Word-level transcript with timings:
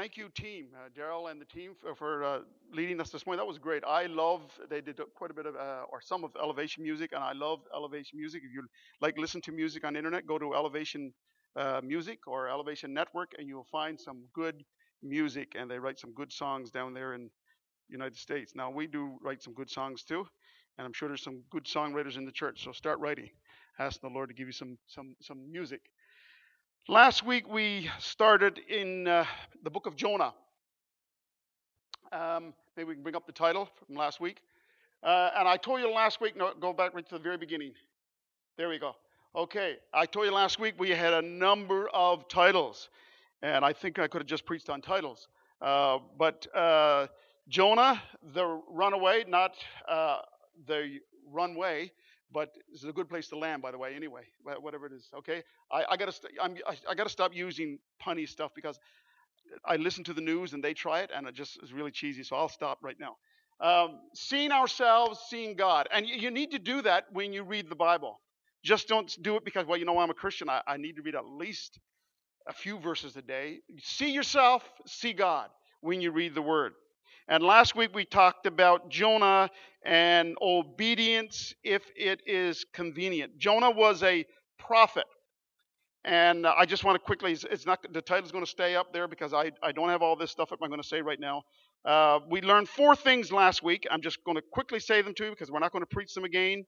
thank 0.00 0.16
you, 0.16 0.30
team, 0.30 0.68
uh, 0.74 0.88
Daryl 0.98 1.30
and 1.30 1.38
the 1.38 1.44
team 1.44 1.72
for, 1.78 1.94
for 1.94 2.24
uh, 2.24 2.38
leading 2.72 3.02
us 3.02 3.10
this 3.10 3.26
morning. 3.26 3.38
That 3.38 3.46
was 3.46 3.58
great. 3.58 3.84
I 3.86 4.06
love 4.06 4.40
they 4.70 4.80
did 4.80 4.98
quite 5.14 5.30
a 5.30 5.34
bit 5.34 5.44
of 5.44 5.56
uh, 5.56 5.82
or 5.92 6.00
some 6.00 6.24
of 6.24 6.30
Elevation 6.42 6.82
music, 6.82 7.10
and 7.12 7.22
I 7.22 7.32
love 7.32 7.60
Elevation 7.74 8.18
music. 8.18 8.40
If 8.42 8.50
you 8.50 8.62
like 9.02 9.18
listen 9.18 9.42
to 9.42 9.52
music 9.52 9.84
on 9.84 9.96
internet, 9.96 10.26
go 10.26 10.38
to 10.38 10.54
Elevation 10.54 11.12
uh, 11.54 11.82
Music 11.84 12.20
or 12.26 12.48
Elevation 12.48 12.94
Network, 12.94 13.32
and 13.38 13.46
you'll 13.46 13.68
find 13.70 14.00
some 14.00 14.22
good 14.32 14.64
music. 15.02 15.52
And 15.54 15.70
they 15.70 15.78
write 15.78 15.98
some 15.98 16.14
good 16.14 16.32
songs 16.32 16.70
down 16.70 16.94
there 16.94 17.12
in 17.12 17.28
United 17.90 18.16
States. 18.16 18.52
Now 18.54 18.70
we 18.70 18.86
do 18.86 19.18
write 19.22 19.42
some 19.42 19.52
good 19.52 19.68
songs 19.68 20.02
too, 20.02 20.24
and 20.78 20.86
I'm 20.86 20.94
sure 20.94 21.08
there's 21.08 21.22
some 21.22 21.42
good 21.50 21.66
songwriters 21.66 22.16
in 22.16 22.24
the 22.24 22.32
church. 22.32 22.64
So 22.64 22.72
start 22.72 23.00
writing. 23.00 23.28
Ask 23.78 24.00
the 24.00 24.08
Lord 24.08 24.30
to 24.30 24.34
give 24.34 24.46
you 24.46 24.54
some 24.54 24.78
some 24.86 25.14
some 25.20 25.52
music. 25.52 25.82
Last 26.88 27.24
week 27.24 27.46
we 27.46 27.90
started 27.98 28.58
in 28.68 29.06
uh, 29.06 29.24
the 29.62 29.70
book 29.70 29.86
of 29.86 29.96
Jonah. 29.96 30.32
Um, 32.10 32.54
maybe 32.76 32.88
we 32.88 32.94
can 32.94 33.02
bring 33.02 33.14
up 33.14 33.26
the 33.26 33.32
title 33.32 33.68
from 33.86 33.96
last 33.96 34.18
week. 34.18 34.38
Uh, 35.02 35.30
and 35.38 35.46
I 35.46 35.56
told 35.56 35.80
you 35.80 35.92
last 35.92 36.20
week, 36.20 36.36
no, 36.36 36.52
go 36.58 36.72
back 36.72 36.94
right 36.94 37.06
to 37.08 37.14
the 37.14 37.20
very 37.20 37.36
beginning. 37.36 37.74
There 38.56 38.68
we 38.68 38.78
go. 38.78 38.96
Okay, 39.36 39.76
I 39.92 40.06
told 40.06 40.26
you 40.26 40.32
last 40.32 40.58
week 40.58 40.74
we 40.78 40.90
had 40.90 41.12
a 41.12 41.22
number 41.22 41.88
of 41.90 42.26
titles, 42.28 42.88
and 43.42 43.64
I 43.64 43.72
think 43.72 43.98
I 43.98 44.08
could 44.08 44.22
have 44.22 44.28
just 44.28 44.46
preached 44.46 44.70
on 44.70 44.80
titles. 44.80 45.28
Uh, 45.60 45.98
but 46.18 46.46
uh, 46.56 47.06
Jonah, 47.48 48.02
the 48.34 48.60
runaway, 48.68 49.24
not 49.28 49.52
uh, 49.86 50.20
the 50.66 50.98
runway, 51.30 51.92
but 52.32 52.54
this 52.70 52.82
is 52.82 52.88
a 52.88 52.92
good 52.92 53.08
place 53.08 53.28
to 53.28 53.38
land, 53.38 53.62
by 53.62 53.70
the 53.70 53.78
way. 53.78 53.94
Anyway, 53.94 54.22
whatever 54.42 54.86
it 54.86 54.92
is. 54.92 55.08
Okay, 55.18 55.42
I, 55.70 55.84
I 55.90 55.96
gotta 55.96 56.12
st- 56.12 56.34
I'm, 56.40 56.56
I, 56.66 56.76
I, 56.88 56.94
gotta 56.94 57.10
stop 57.10 57.34
using 57.34 57.78
punny 58.04 58.28
stuff 58.28 58.52
because 58.54 58.78
I 59.64 59.76
listen 59.76 60.04
to 60.04 60.12
the 60.12 60.20
news 60.20 60.52
and 60.52 60.62
they 60.62 60.74
try 60.74 61.00
it, 61.00 61.10
and 61.14 61.26
it 61.26 61.34
just 61.34 61.62
is 61.62 61.72
really 61.72 61.90
cheesy. 61.90 62.22
So 62.22 62.36
I'll 62.36 62.48
stop 62.48 62.78
right 62.82 62.96
now. 62.98 63.16
Um, 63.60 64.00
seeing 64.14 64.52
ourselves, 64.52 65.20
seeing 65.28 65.54
God, 65.54 65.88
and 65.92 66.08
you, 66.08 66.14
you, 66.14 66.30
need 66.30 66.52
to 66.52 66.58
do 66.58 66.80
that 66.82 67.04
when 67.12 67.32
you 67.32 67.42
read 67.42 67.68
the 67.68 67.76
Bible. 67.76 68.20
Just 68.62 68.88
don't 68.88 69.14
do 69.22 69.36
it 69.36 69.44
because, 69.44 69.66
well, 69.66 69.76
you 69.76 69.84
know, 69.84 69.98
I'm 69.98 70.10
a 70.10 70.14
Christian. 70.14 70.48
I, 70.48 70.62
I 70.66 70.76
need 70.76 70.96
to 70.96 71.02
read 71.02 71.14
at 71.14 71.26
least 71.26 71.78
a 72.48 72.52
few 72.52 72.78
verses 72.78 73.16
a 73.16 73.22
day. 73.22 73.58
See 73.82 74.12
yourself, 74.12 74.62
see 74.86 75.12
God 75.12 75.50
when 75.80 76.00
you 76.00 76.10
read 76.10 76.34
the 76.34 76.42
Word. 76.42 76.72
And 77.30 77.44
last 77.44 77.76
week 77.76 77.90
we 77.94 78.04
talked 78.04 78.46
about 78.46 78.90
Jonah 78.90 79.48
and 79.84 80.36
obedience 80.42 81.54
if 81.62 81.84
it 81.94 82.20
is 82.26 82.66
convenient. 82.74 83.38
Jonah 83.38 83.70
was 83.70 84.02
a 84.02 84.26
prophet. 84.58 85.04
And 86.04 86.44
I 86.44 86.64
just 86.64 86.82
want 86.82 86.96
to 86.96 86.98
quickly, 86.98 87.38
it's 87.48 87.66
not, 87.66 87.86
the 87.92 88.02
title's 88.02 88.32
going 88.32 88.44
to 88.44 88.50
stay 88.50 88.74
up 88.74 88.92
there 88.92 89.06
because 89.06 89.32
I, 89.32 89.52
I 89.62 89.70
don't 89.70 89.90
have 89.90 90.02
all 90.02 90.16
this 90.16 90.32
stuff 90.32 90.50
I'm 90.50 90.70
going 90.70 90.82
to 90.82 90.86
say 90.86 91.02
right 91.02 91.20
now. 91.20 91.42
Uh, 91.84 92.18
we 92.28 92.40
learned 92.42 92.68
four 92.68 92.96
things 92.96 93.30
last 93.30 93.62
week. 93.62 93.86
I'm 93.92 94.02
just 94.02 94.24
going 94.24 94.36
to 94.36 94.42
quickly 94.52 94.80
say 94.80 95.00
them 95.00 95.14
to 95.14 95.26
you 95.26 95.30
because 95.30 95.52
we're 95.52 95.60
not 95.60 95.70
going 95.70 95.82
to 95.82 95.94
preach 95.94 96.12
them 96.14 96.24
again. 96.24 96.64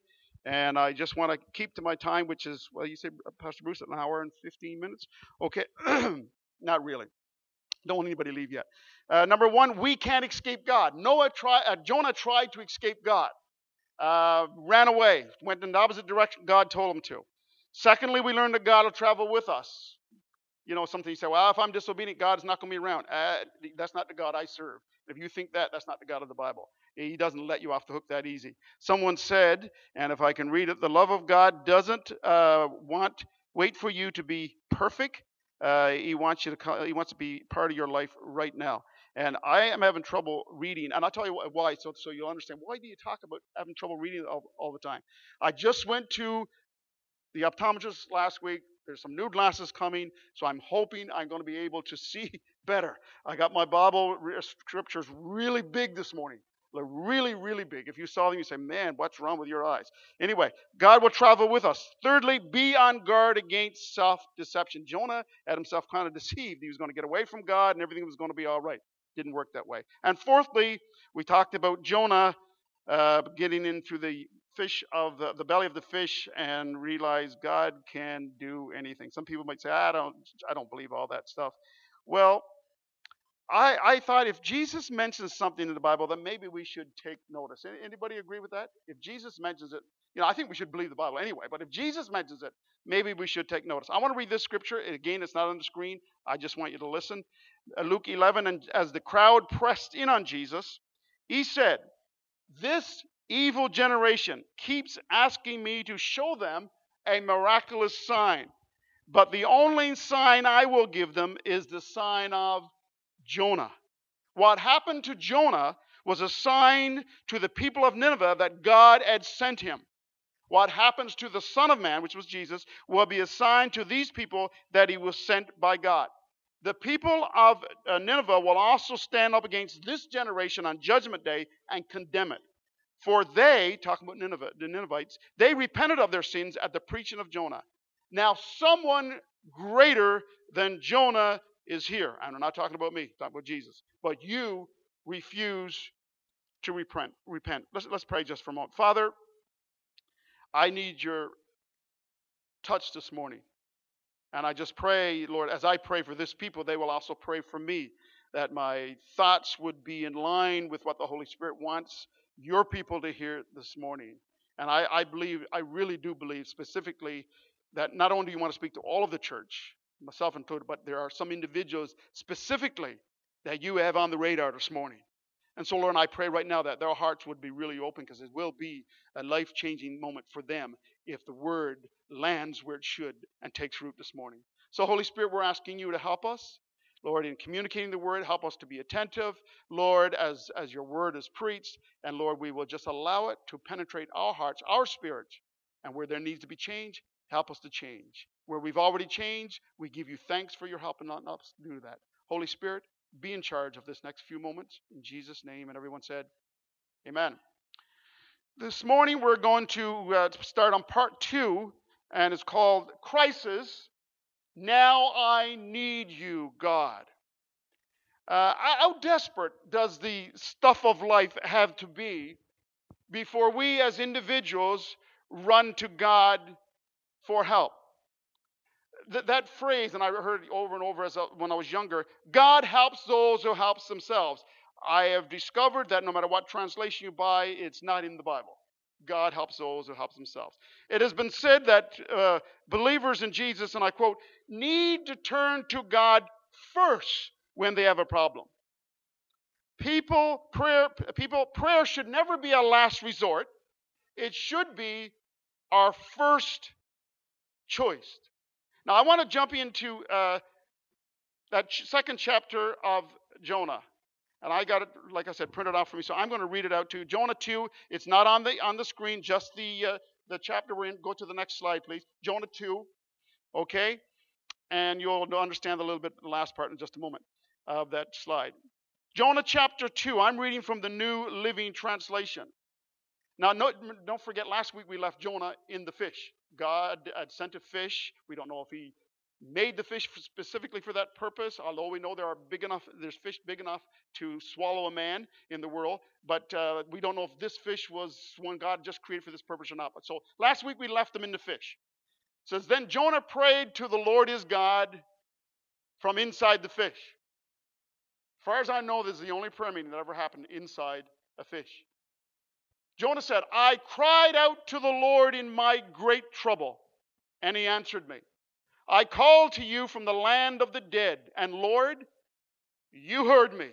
And 0.47 0.79
I 0.79 0.93
just 0.93 1.17
want 1.17 1.33
to 1.33 1.39
keep 1.53 1.75
to 1.75 1.83
my 1.83 1.97
time, 1.97 2.29
which 2.29 2.47
is, 2.47 2.69
well, 2.73 2.87
you 2.87 2.95
say, 2.95 3.09
Pastor 3.41 3.65
Bruce, 3.65 3.81
an 3.81 3.89
hour 3.99 4.23
and 4.23 4.31
15 4.45 4.79
minutes? 4.79 5.09
Okay, 5.41 5.65
not 6.61 6.85
really. 6.85 7.07
Don't 7.87 7.97
want 7.97 8.07
anybody 8.07 8.31
leave 8.31 8.53
yet. 8.53 8.67
Uh, 9.11 9.27
number 9.27 9.49
one, 9.49 9.79
we 9.79 9.97
can't 9.97 10.25
escape 10.25 10.67
God. 10.67 10.97
Noah 10.97 11.31
tried, 11.31 11.63
uh, 11.67 11.77
Jonah 11.77 12.13
tried 12.13 12.53
to 12.53 12.61
escape 12.61 12.99
God, 13.05 13.31
uh, 13.99 14.47
ran 14.57 14.89
away, 14.89 15.27
went 15.43 15.63
in 15.63 15.73
the 15.73 15.79
opposite 15.79 16.07
direction 16.07 16.45
God 16.47 16.71
told 16.71 16.97
him 16.97 17.03
to. 17.03 17.21
Secondly, 17.73 18.21
we 18.21 18.33
learned 18.33 18.55
that 18.55 18.65
God 18.65 18.85
will 18.85 18.91
travel 18.91 19.31
with 19.31 19.49
us. 19.49 19.97
You 20.65 20.75
know, 20.75 20.87
something 20.87 21.11
you 21.11 21.17
say, 21.17 21.27
well, 21.27 21.51
if 21.51 21.59
I'm 21.59 21.73
disobedient, 21.73 22.21
God 22.21 22.39
is 22.39 22.45
not 22.45 22.61
going 22.61 22.71
to 22.71 22.79
be 22.79 22.83
around. 22.85 23.07
Uh, 23.11 23.37
that's 23.77 23.95
not 23.95 24.09
the 24.09 24.15
God 24.15 24.35
I 24.35 24.45
serve. 24.45 24.79
If 25.09 25.19
you 25.19 25.29
think 25.29 25.53
that, 25.55 25.71
that's 25.73 25.89
not 25.89 25.99
the 25.99 26.07
God 26.07 26.23
of 26.23 26.29
the 26.29 26.35
Bible. 26.35 26.69
He 26.95 27.17
doesn't 27.17 27.47
let 27.47 27.63
you 27.63 27.73
off 27.73 27.87
the 27.87 27.93
hook 27.95 28.05
that 28.09 28.27
easy. 28.27 28.55
Someone 28.79 29.17
said, 29.17 29.71
and 29.97 30.13
if 30.13 30.21
I 30.21 30.33
can 30.33 30.51
read 30.51 30.69
it, 30.69 30.81
the 30.81 30.89
love 30.89 31.11
of 31.11 31.27
God 31.27 31.67
doesn't 31.67 32.13
uh, 32.23 32.69
want 32.87 33.25
wait 33.55 33.77
for 33.77 33.91
you 33.91 34.11
to 34.13 34.23
be 34.23 34.57
perfect. 34.71 35.23
Uh, 35.61 35.91
he 35.91 36.15
wants 36.15 36.45
you 36.45 36.55
to 36.55 36.85
he 36.85 36.93
wants 36.93 37.11
to 37.13 37.17
be 37.17 37.43
part 37.51 37.71
of 37.71 37.77
your 37.77 37.89
life 37.89 38.11
right 38.23 38.57
now. 38.57 38.83
And 39.15 39.37
I 39.45 39.65
am 39.65 39.83
having 39.83 40.03
trouble 40.03 40.45
reading, 40.51 40.91
and 40.95 41.05
I'll 41.05 41.11
tell 41.11 41.27
you 41.27 41.39
why, 41.53 41.75
so, 41.79 41.93
so 41.95 42.11
you'll 42.11 42.31
understand. 42.31 42.61
Why 42.63 42.79
do 42.79 42.87
you 42.87 42.97
talk 42.97 43.21
about 43.25 43.41
having 43.57 43.75
trouble 43.75 43.99
reading 43.99 44.25
all, 44.29 44.45
all 44.59 44.73
the 44.73 44.79
time? 44.79 45.01
I 45.41 45.53
just 45.53 45.87
went 45.87 46.09
to 46.11 46.47
the 47.35 47.43
optometrist 47.43 48.11
last 48.11 48.43
week. 48.43 48.63
There's 48.87 49.03
some 49.03 49.15
new 49.15 49.29
glasses 49.31 49.71
coming, 49.71 50.11
so 50.35 50.47
I'm 50.47 50.61
hoping 50.67 51.09
I'm 51.15 51.29
going 51.29 51.41
to 51.41 51.47
be 51.47 51.59
able 51.59 51.83
to 51.83 51.97
see 51.97 52.31
better. 52.67 52.97
I 53.27 53.37
got 53.37 53.53
my 53.53 53.65
Bible 53.65 54.17
scriptures 54.41 55.07
really 55.13 55.63
big 55.63 55.95
this 55.95 56.15
morning. 56.15 56.39
Really, 56.75 57.35
really 57.35 57.65
big. 57.65 57.89
If 57.89 57.99
you 57.99 58.07
saw 58.07 58.31
them, 58.31 58.39
you 58.39 58.45
say, 58.45 58.57
man, 58.57 58.95
what's 58.97 59.21
wrong 59.21 59.39
with 59.39 59.47
your 59.47 59.63
eyes? 59.63 59.85
Anyway, 60.23 60.51
God 60.79 61.03
will 61.03 61.11
travel 61.11 61.51
with 61.51 61.67
us. 61.67 61.87
Thirdly, 62.03 62.39
be 62.39 62.75
on 62.75 63.05
guard 63.05 63.37
against 63.37 63.95
self 63.95 64.23
deception. 64.39 64.85
Jonah 64.87 65.23
had 65.47 65.59
himself 65.59 65.85
kind 65.93 66.07
of 66.07 66.15
deceived. 66.19 66.61
He 66.63 66.69
was 66.69 66.79
going 66.79 66.89
to 66.89 66.95
get 66.95 67.05
away 67.05 67.27
from 67.27 67.43
God 67.43 67.77
and 67.77 67.83
everything 67.83 68.07
was 68.07 68.17
going 68.17 68.31
to 68.31 68.35
be 68.35 68.47
all 68.47 68.63
right. 68.63 68.81
Didn't 69.17 69.33
work 69.33 69.49
that 69.55 69.67
way. 69.67 69.83
And 70.05 70.19
fourthly, 70.19 70.81
we 71.15 71.25
talked 71.25 71.55
about 71.55 71.83
Jonah 71.83 72.35
uh, 72.89 73.23
getting 73.37 73.67
into 73.67 73.99
the 73.99 74.27
fish 74.57 74.85
of 74.93 75.19
the, 75.19 75.33
the 75.35 75.45
belly 75.45 75.67
of 75.67 75.75
the 75.75 75.81
fish 75.81 76.29
and 76.37 76.81
realize 76.81 77.37
God 77.43 77.75
can 77.91 78.31
do 78.39 78.71
anything. 78.77 79.11
Some 79.11 79.25
people 79.25 79.45
might 79.45 79.61
say, 79.61 79.71
I 79.71 79.93
don't, 79.93 80.15
I 80.49 80.55
don't 80.55 80.69
believe 80.71 80.93
all 80.93 81.07
that 81.09 81.29
stuff. 81.29 81.53
Well, 82.07 82.43
I, 83.51 83.77
I 83.85 84.01
thought 84.01 84.27
if 84.27 84.41
Jesus 84.41 84.91
mentions 84.91 85.37
something 85.37 85.69
in 85.69 85.75
the 85.75 85.81
Bible, 85.81 86.07
then 86.07 86.23
maybe 86.23 86.49
we 86.49 86.65
should 86.65 86.87
take 87.03 87.19
notice. 87.31 87.65
Anybody 87.85 88.17
agree 88.17 88.41
with 88.41 88.51
that? 88.53 88.71
If 88.87 89.01
Jesus 89.01 89.39
mentions 89.41 89.73
it, 89.73 89.81
you 90.15 90.23
know, 90.23 90.29
I 90.29 90.33
think 90.33 90.49
we 90.49 90.55
should 90.55 90.73
believe 90.73 90.91
the 90.91 90.97
Bible 90.97 91.19
anyway, 91.19 91.47
but 91.51 91.63
if 91.63 91.71
Jesus 91.71 92.11
mentions 92.11 92.43
it, 92.43 92.53
maybe 92.87 93.15
we 93.15 93.27
should 93.27 93.49
take 93.49 93.67
notice. 93.67 93.89
I 93.91 93.99
want 93.99 94.15
to 94.15 94.19
read 94.19 94.31
this 94.31 94.43
scripture. 94.43 94.81
Again, 94.81 95.23
it's 95.23 95.35
not 95.35 95.49
on 95.49 95.59
the 95.59 95.65
screen. 95.65 96.01
I 96.27 96.37
just 96.37 96.57
want 96.57 96.73
you 96.73 96.79
to 96.79 96.89
listen. 96.89 97.23
Uh, 97.77 97.83
Luke 97.83 98.09
11, 98.09 98.47
and 98.47 98.69
as 98.75 98.93
the 98.93 99.01
crowd 99.01 99.49
pressed 99.49 99.95
in 99.95 100.09
on 100.09 100.25
Jesus, 100.25 100.81
he 101.29 101.45
said, 101.45 101.79
This 102.61 103.03
evil 103.29 103.69
generation 103.69 104.45
keeps 104.59 104.99
asking 105.11 105.63
me 105.63 105.83
to 105.85 105.97
show 105.97 106.37
them 106.39 106.69
a 107.07 107.21
miraculous 107.21 108.07
sign. 108.07 108.47
But 109.09 109.33
the 109.33 109.45
only 109.45 109.95
sign 109.95 110.47
I 110.47 110.67
will 110.67 110.87
give 110.87 111.15
them 111.15 111.37
is 111.45 111.67
the 111.67 111.81
sign 111.81 112.33
of 112.33 112.63
Jonah. 113.25 113.73
What 114.35 114.59
happened 114.59 115.05
to 115.05 115.15
Jonah 115.15 115.77
was 116.05 116.21
a 116.21 116.29
sign 116.29 117.05
to 117.29 117.39
the 117.39 117.49
people 117.49 117.85
of 117.85 117.95
Nineveh 117.95 118.37
that 118.39 118.63
God 118.63 119.03
had 119.03 119.25
sent 119.25 119.61
him. 119.61 119.81
What 120.49 120.71
happens 120.71 121.15
to 121.17 121.29
the 121.29 121.41
Son 121.41 121.71
of 121.71 121.81
Man, 121.81 122.03
which 122.03 122.15
was 122.15 122.27
Jesus, 122.27 122.67
will 122.89 123.07
be 123.07 123.21
a 123.21 123.27
sign 123.27 123.71
to 123.71 123.85
these 123.85 124.11
people 124.11 124.51
that 124.73 124.91
he 124.91 124.97
was 124.97 125.17
sent 125.17 125.49
by 125.61 125.77
God. 125.77 126.09
The 126.63 126.75
people 126.75 127.27
of 127.35 127.59
uh, 127.89 127.99
Nineveh 127.99 128.41
will 128.41 128.57
also 128.57 128.95
stand 128.95 129.35
up 129.35 129.45
against 129.45 129.85
this 129.85 130.07
generation 130.07 130.65
on 130.65 130.81
Judgment 130.81 131.25
Day 131.25 131.47
and 131.71 131.89
condemn 131.89 132.33
it. 132.33 132.41
For 133.01 133.25
they, 133.25 133.79
talking 133.83 134.07
about 134.07 134.19
Nineveh, 134.19 134.51
the 134.61 134.69
Ninevites, 134.69 135.19
they 135.37 135.55
repented 135.55 135.99
of 135.99 136.13
their 136.13 136.23
sins 136.23 136.57
at 136.63 136.73
the 136.73 136.79
preaching 136.79 137.19
of 137.19 137.31
Jonah. 137.31 137.63
Now, 138.13 138.37
someone 138.59 139.15
greater 139.51 140.23
than 140.55 140.79
Jonah 140.81 141.41
is 141.67 141.85
here. 141.85 142.15
And 142.23 142.37
I'm 142.37 142.41
not 142.41 142.55
talking 142.55 142.77
about 142.77 142.93
me, 142.93 143.11
talking 143.19 143.35
about 143.35 143.45
Jesus. 143.45 143.83
But 144.03 144.23
you 144.23 144.69
refuse 145.05 145.77
to 146.63 146.73
repent. 146.73 147.13
Repent. 147.27 147.65
Let's, 147.75 147.89
let's 147.91 148.05
pray 148.05 148.23
just 148.23 148.45
for 148.45 148.53
a 148.53 148.55
moment. 148.55 148.75
Father, 148.77 149.11
I 150.55 150.71
need 150.71 151.03
your 151.03 151.31
touch 152.63 152.93
this 152.93 153.11
morning. 153.11 153.41
And 154.33 154.47
I 154.47 154.53
just 154.53 154.77
pray, 154.77 155.27
Lord, 155.27 155.51
as 155.51 155.65
I 155.65 155.77
pray 155.77 156.03
for 156.03 156.15
this 156.15 156.33
people, 156.33 156.65
they 156.65 156.77
will 156.77 156.91
also 156.91 157.15
pray 157.15 157.41
for 157.41 157.59
me, 157.59 157.91
that 158.33 158.53
my 158.53 158.97
thoughts 159.17 159.59
would 159.59 159.85
be 159.85 160.07
in 160.07 160.15
line 160.15 160.69
with 160.71 160.85
what 160.85 160.97
the 160.99 161.07
Holy 161.07 161.27
Spirit 161.27 161.61
wants 161.61 162.07
your 162.39 162.65
people 162.65 163.01
to 163.03 163.13
hear 163.13 163.43
this 163.55 163.77
morning. 163.77 164.17
And 164.59 164.71
I, 164.71 164.87
I 164.91 165.05
believe, 165.05 165.45
I 165.53 165.59
really 165.59 165.97
do 165.97 166.15
believe 166.15 166.47
specifically 166.47 167.27
that 167.75 167.95
not 167.95 168.11
only 168.11 168.27
do 168.27 168.33
you 168.33 168.39
want 168.39 168.53
to 168.53 168.59
speak 168.59 168.75
to 168.75 168.81
all 168.81 169.05
of 169.05 169.11
the 169.11 169.19
church, 169.19 169.77
myself 170.01 170.35
included, 170.35 170.67
but 170.67 170.85
there 170.87 170.99
are 170.99 171.11
some 171.11 171.31
individuals 171.31 171.95
specifically 172.13 172.97
that 173.45 173.63
you 173.63 173.77
have 173.77 173.97
on 173.97 174.11
the 174.11 174.19
radar 174.19 174.53
this 174.53 174.71
morning. 174.71 174.99
And 175.57 175.67
so, 175.67 175.77
Lord, 175.77 175.97
I 175.97 176.07
pray 176.07 176.29
right 176.29 176.47
now 176.47 176.63
that 176.63 176.81
their 176.81 176.95
hearts 176.95 177.27
would 177.27 177.41
be 177.41 177.51
really 177.51 177.79
open 177.79 178.05
because 178.05 178.23
it 178.23 178.31
will 178.35 178.53
be 178.53 178.85
a 179.17 179.23
life 179.23 179.53
changing 179.55 180.01
moment 180.01 180.25
for 180.33 180.43
them 180.43 180.75
if 181.07 181.25
the 181.27 181.35
word 181.35 181.89
lands 182.11 182.65
where 182.65 182.77
it 182.77 182.85
should 182.85 183.15
and 183.43 183.53
takes 183.53 183.83
root 183.83 183.95
this 183.99 184.15
morning. 184.15 184.41
So, 184.71 184.87
Holy 184.87 185.05
Spirit, 185.05 185.33
we're 185.33 185.43
asking 185.43 185.79
you 185.79 185.93
to 185.93 185.99
help 185.99 186.25
us. 186.25 186.59
Lord, 187.05 187.27
in 187.27 187.37
communicating 187.37 187.91
the 187.91 187.99
word, 187.99 188.25
help 188.25 188.45
us 188.45 188.57
to 188.57 188.67
be 188.67 188.79
attentive, 188.79 189.35
Lord, 189.71 190.15
as, 190.15 190.51
as 190.57 190.73
your 190.73 190.85
word 190.85 191.17
is 191.17 191.29
preached. 191.35 191.77
And 192.05 192.17
Lord, 192.17 192.39
we 192.41 192.53
will 192.53 192.65
just 192.65 192.87
allow 192.87 193.29
it 193.29 193.39
to 193.49 193.59
penetrate 193.59 194.09
our 194.15 194.33
hearts, 194.33 194.63
our 194.69 194.87
spirits. 194.87 195.37
And 195.85 195.95
where 195.95 196.07
there 196.07 196.21
needs 196.21 196.41
to 196.41 196.47
be 196.47 196.57
change, 196.57 197.03
help 197.29 197.51
us 197.51 197.59
to 197.61 197.69
change. 197.69 198.29
Where 198.47 198.61
we've 198.61 198.79
already 198.79 199.07
changed, 199.07 199.61
we 199.79 199.89
give 199.89 200.09
you 200.09 200.17
thanks 200.29 200.55
for 200.55 200.67
your 200.67 200.79
help 200.79 201.01
in 201.01 201.11
us 201.11 201.55
do 201.63 201.81
that. 201.81 201.99
Holy 202.29 202.47
Spirit, 202.47 202.85
be 203.21 203.33
in 203.33 203.43
charge 203.43 203.77
of 203.77 203.85
this 203.85 204.03
next 204.05 204.23
few 204.23 204.39
moments 204.39 204.81
in 204.95 205.03
Jesus' 205.03 205.45
name. 205.45 205.69
And 205.69 205.77
everyone 205.77 206.03
said, 206.03 206.27
Amen. 207.07 207.35
This 208.59 208.85
morning 208.85 209.21
we're 209.21 209.37
going 209.37 209.67
to 209.69 210.15
uh, 210.15 210.29
start 210.41 210.75
on 210.75 210.83
part 210.83 211.21
two, 211.21 211.73
and 212.13 212.33
it's 212.33 212.45
called 212.45 212.93
Crisis. 213.03 213.89
Now 214.55 215.13
I 215.17 215.57
need 215.59 216.11
you, 216.11 216.53
God. 216.61 217.05
Uh, 218.29 218.55
how 218.57 218.99
desperate 219.01 219.53
does 219.71 219.99
the 219.99 220.29
stuff 220.35 220.85
of 220.85 221.03
life 221.03 221.33
have 221.43 221.75
to 221.77 221.87
be 221.87 222.37
before 223.11 223.51
we 223.51 223.81
as 223.81 223.99
individuals 223.99 224.97
run 225.29 225.75
to 225.75 225.89
God 225.89 226.41
for 227.25 227.43
help? 227.43 227.73
Th- 229.13 229.27
that 229.27 229.49
phrase, 229.49 229.95
and 229.95 230.03
I 230.03 230.11
heard 230.11 230.45
it 230.45 230.51
over 230.51 230.75
and 230.75 230.83
over 230.83 231.05
as 231.05 231.17
a, 231.17 231.23
when 231.37 231.53
I 231.53 231.55
was 231.55 231.71
younger 231.71 232.07
God 232.31 232.65
helps 232.65 233.05
those 233.05 233.43
who 233.43 233.55
helps 233.55 233.87
themselves. 233.89 234.45
I 234.87 235.05
have 235.05 235.29
discovered 235.29 235.91
that 235.91 236.05
no 236.05 236.13
matter 236.13 236.27
what 236.27 236.49
translation 236.49 237.05
you 237.05 237.13
buy, 237.13 237.47
it's 237.47 237.83
not 237.83 238.05
in 238.05 238.17
the 238.17 238.23
Bible. 238.23 238.57
God 239.07 239.33
helps 239.33 239.57
those 239.57 239.87
who 239.87 239.95
help 239.95 240.15
themselves. 240.15 240.57
It 240.89 241.01
has 241.01 241.13
been 241.13 241.31
said 241.31 241.67
that 241.67 241.93
uh, 242.15 242.41
believers 242.69 243.23
in 243.23 243.33
Jesus, 243.33 243.75
and 243.75 243.85
I 243.85 243.91
quote, 243.91 244.17
need 244.49 245.07
to 245.07 245.17
turn 245.17 245.65
to 245.69 245.83
God 245.83 246.25
first 246.75 247.33
when 247.55 247.75
they 247.75 247.83
have 247.83 247.99
a 247.99 248.05
problem. 248.05 248.47
People, 249.79 250.43
prayer, 250.53 250.89
people, 251.17 251.47
prayer 251.47 251.85
should 251.85 252.07
never 252.07 252.37
be 252.37 252.53
a 252.53 252.61
last 252.61 253.03
resort. 253.03 253.47
It 254.17 254.35
should 254.35 254.77
be 254.77 255.11
our 255.73 255.93
first 256.17 256.71
choice. 257.67 258.19
Now, 258.87 258.95
I 258.95 259.03
want 259.03 259.21
to 259.21 259.27
jump 259.27 259.55
into 259.55 260.05
uh, 260.07 260.39
that 261.51 261.71
ch- 261.71 261.85
second 261.87 262.19
chapter 262.19 262.75
of 262.85 263.05
Jonah. 263.43 263.81
And 264.43 264.53
I 264.53 264.65
got 264.65 264.83
it, 264.83 264.89
like 265.13 265.29
I 265.29 265.33
said, 265.33 265.53
printed 265.53 265.77
out 265.77 265.89
for 265.89 265.97
me. 265.97 266.03
So 266.03 266.15
I'm 266.15 266.29
going 266.29 266.41
to 266.41 266.47
read 266.47 266.65
it 266.65 266.73
out 266.73 266.91
to 266.91 266.99
you. 266.99 267.05
Jonah 267.05 267.35
2. 267.39 267.69
It's 267.91 268.09
not 268.09 268.27
on 268.27 268.43
the 268.43 268.61
on 268.61 268.77
the 268.77 268.85
screen, 268.85 269.23
just 269.23 269.53
the 269.57 269.87
uh, 269.87 269.99
the 270.29 270.39
chapter 270.39 270.75
we're 270.75 270.87
in. 270.87 270.99
Go 271.01 271.13
to 271.13 271.25
the 271.25 271.35
next 271.35 271.59
slide, 271.59 271.85
please. 271.85 272.05
Jonah 272.25 272.49
2. 272.53 272.85
Okay? 273.55 274.01
And 274.73 275.01
you'll 275.01 275.29
understand 275.39 275.81
a 275.81 275.85
little 275.85 276.01
bit 276.01 276.15
the 276.21 276.29
last 276.29 276.57
part 276.57 276.73
in 276.73 276.79
just 276.79 276.97
a 276.97 277.01
moment 277.01 277.23
of 277.69 277.91
that 277.91 278.09
slide. 278.13 278.53
Jonah 279.15 279.43
chapter 279.45 279.89
2. 279.89 280.19
I'm 280.19 280.39
reading 280.39 280.63
from 280.63 280.81
the 280.81 280.89
New 280.89 281.29
Living 281.31 281.73
Translation. 281.73 282.45
Now, 283.39 283.53
no, 283.53 283.73
don't 284.07 284.21
forget, 284.21 284.47
last 284.47 284.75
week 284.75 284.87
we 284.89 284.97
left 284.97 285.21
Jonah 285.21 285.53
in 285.69 285.85
the 285.85 285.93
fish. 285.93 286.33
God 286.57 287.11
had 287.17 287.33
sent 287.33 287.55
a 287.55 287.61
fish. 287.61 288.13
We 288.29 288.37
don't 288.37 288.49
know 288.49 288.61
if 288.61 288.71
he 288.71 288.93
made 289.51 289.77
the 289.77 289.83
fish 289.83 290.09
specifically 290.17 290.81
for 290.81 290.93
that 290.93 291.15
purpose, 291.15 291.59
although 291.63 291.89
we 291.89 291.99
know 291.99 292.15
there 292.15 292.27
are 292.27 292.37
big 292.49 292.65
enough, 292.65 292.83
there's 293.01 293.17
fish 293.17 293.41
big 293.47 293.61
enough 293.61 293.81
to 294.15 294.39
swallow 294.41 294.87
a 294.87 294.91
man 294.91 295.27
in 295.51 295.61
the 295.61 295.69
world. 295.69 296.01
But 296.27 296.53
uh, 296.55 296.85
we 296.91 297.01
don't 297.01 297.17
know 297.17 297.25
if 297.25 297.39
this 297.41 297.57
fish 297.57 297.91
was 297.91 298.35
one 298.39 298.59
God 298.59 298.85
just 298.85 299.03
created 299.03 299.25
for 299.25 299.31
this 299.31 299.43
purpose 299.43 299.73
or 299.73 299.77
not. 299.77 299.93
But 299.95 300.07
so 300.07 300.21
last 300.39 300.65
week 300.65 300.79
we 300.79 300.89
left 300.89 301.13
them 301.13 301.25
in 301.25 301.33
the 301.33 301.39
fish. 301.39 301.77
It 302.45 302.49
says, 302.49 302.67
Then 302.67 302.89
Jonah 302.89 303.21
prayed 303.21 303.75
to 303.77 303.89
the 303.89 303.97
Lord 303.97 304.29
his 304.29 304.45
God 304.45 305.03
from 305.99 306.19
inside 306.19 306.63
the 306.63 306.69
fish. 306.69 306.99
As 308.41 308.45
far 308.45 308.61
as 308.61 308.69
I 308.69 308.81
know, 308.81 309.03
this 309.03 309.15
is 309.15 309.21
the 309.21 309.31
only 309.31 309.51
prayer 309.51 309.73
meeting 309.73 309.91
that 309.93 309.99
ever 309.99 310.15
happened 310.15 310.47
inside 310.51 311.05
a 311.39 311.45
fish. 311.45 311.85
Jonah 313.03 313.21
said, 313.21 313.43
I 313.53 313.79
cried 313.85 314.37
out 314.37 314.69
to 314.69 314.79
the 314.79 314.87
Lord 314.87 315.35
in 315.35 315.51
my 315.51 315.83
great 315.93 316.31
trouble, 316.33 316.79
and 317.43 317.57
he 317.57 317.67
answered 317.67 318.09
me. 318.09 318.19
I 318.89 319.03
called 319.03 319.55
to 319.55 319.65
you 319.65 319.89
from 319.89 320.05
the 320.05 320.13
land 320.13 320.63
of 320.63 320.73
the 320.73 320.81
dead, 320.81 321.19
and 321.37 321.53
Lord, 321.53 322.07
you 322.93 323.27
heard 323.27 323.55
me. 323.55 323.71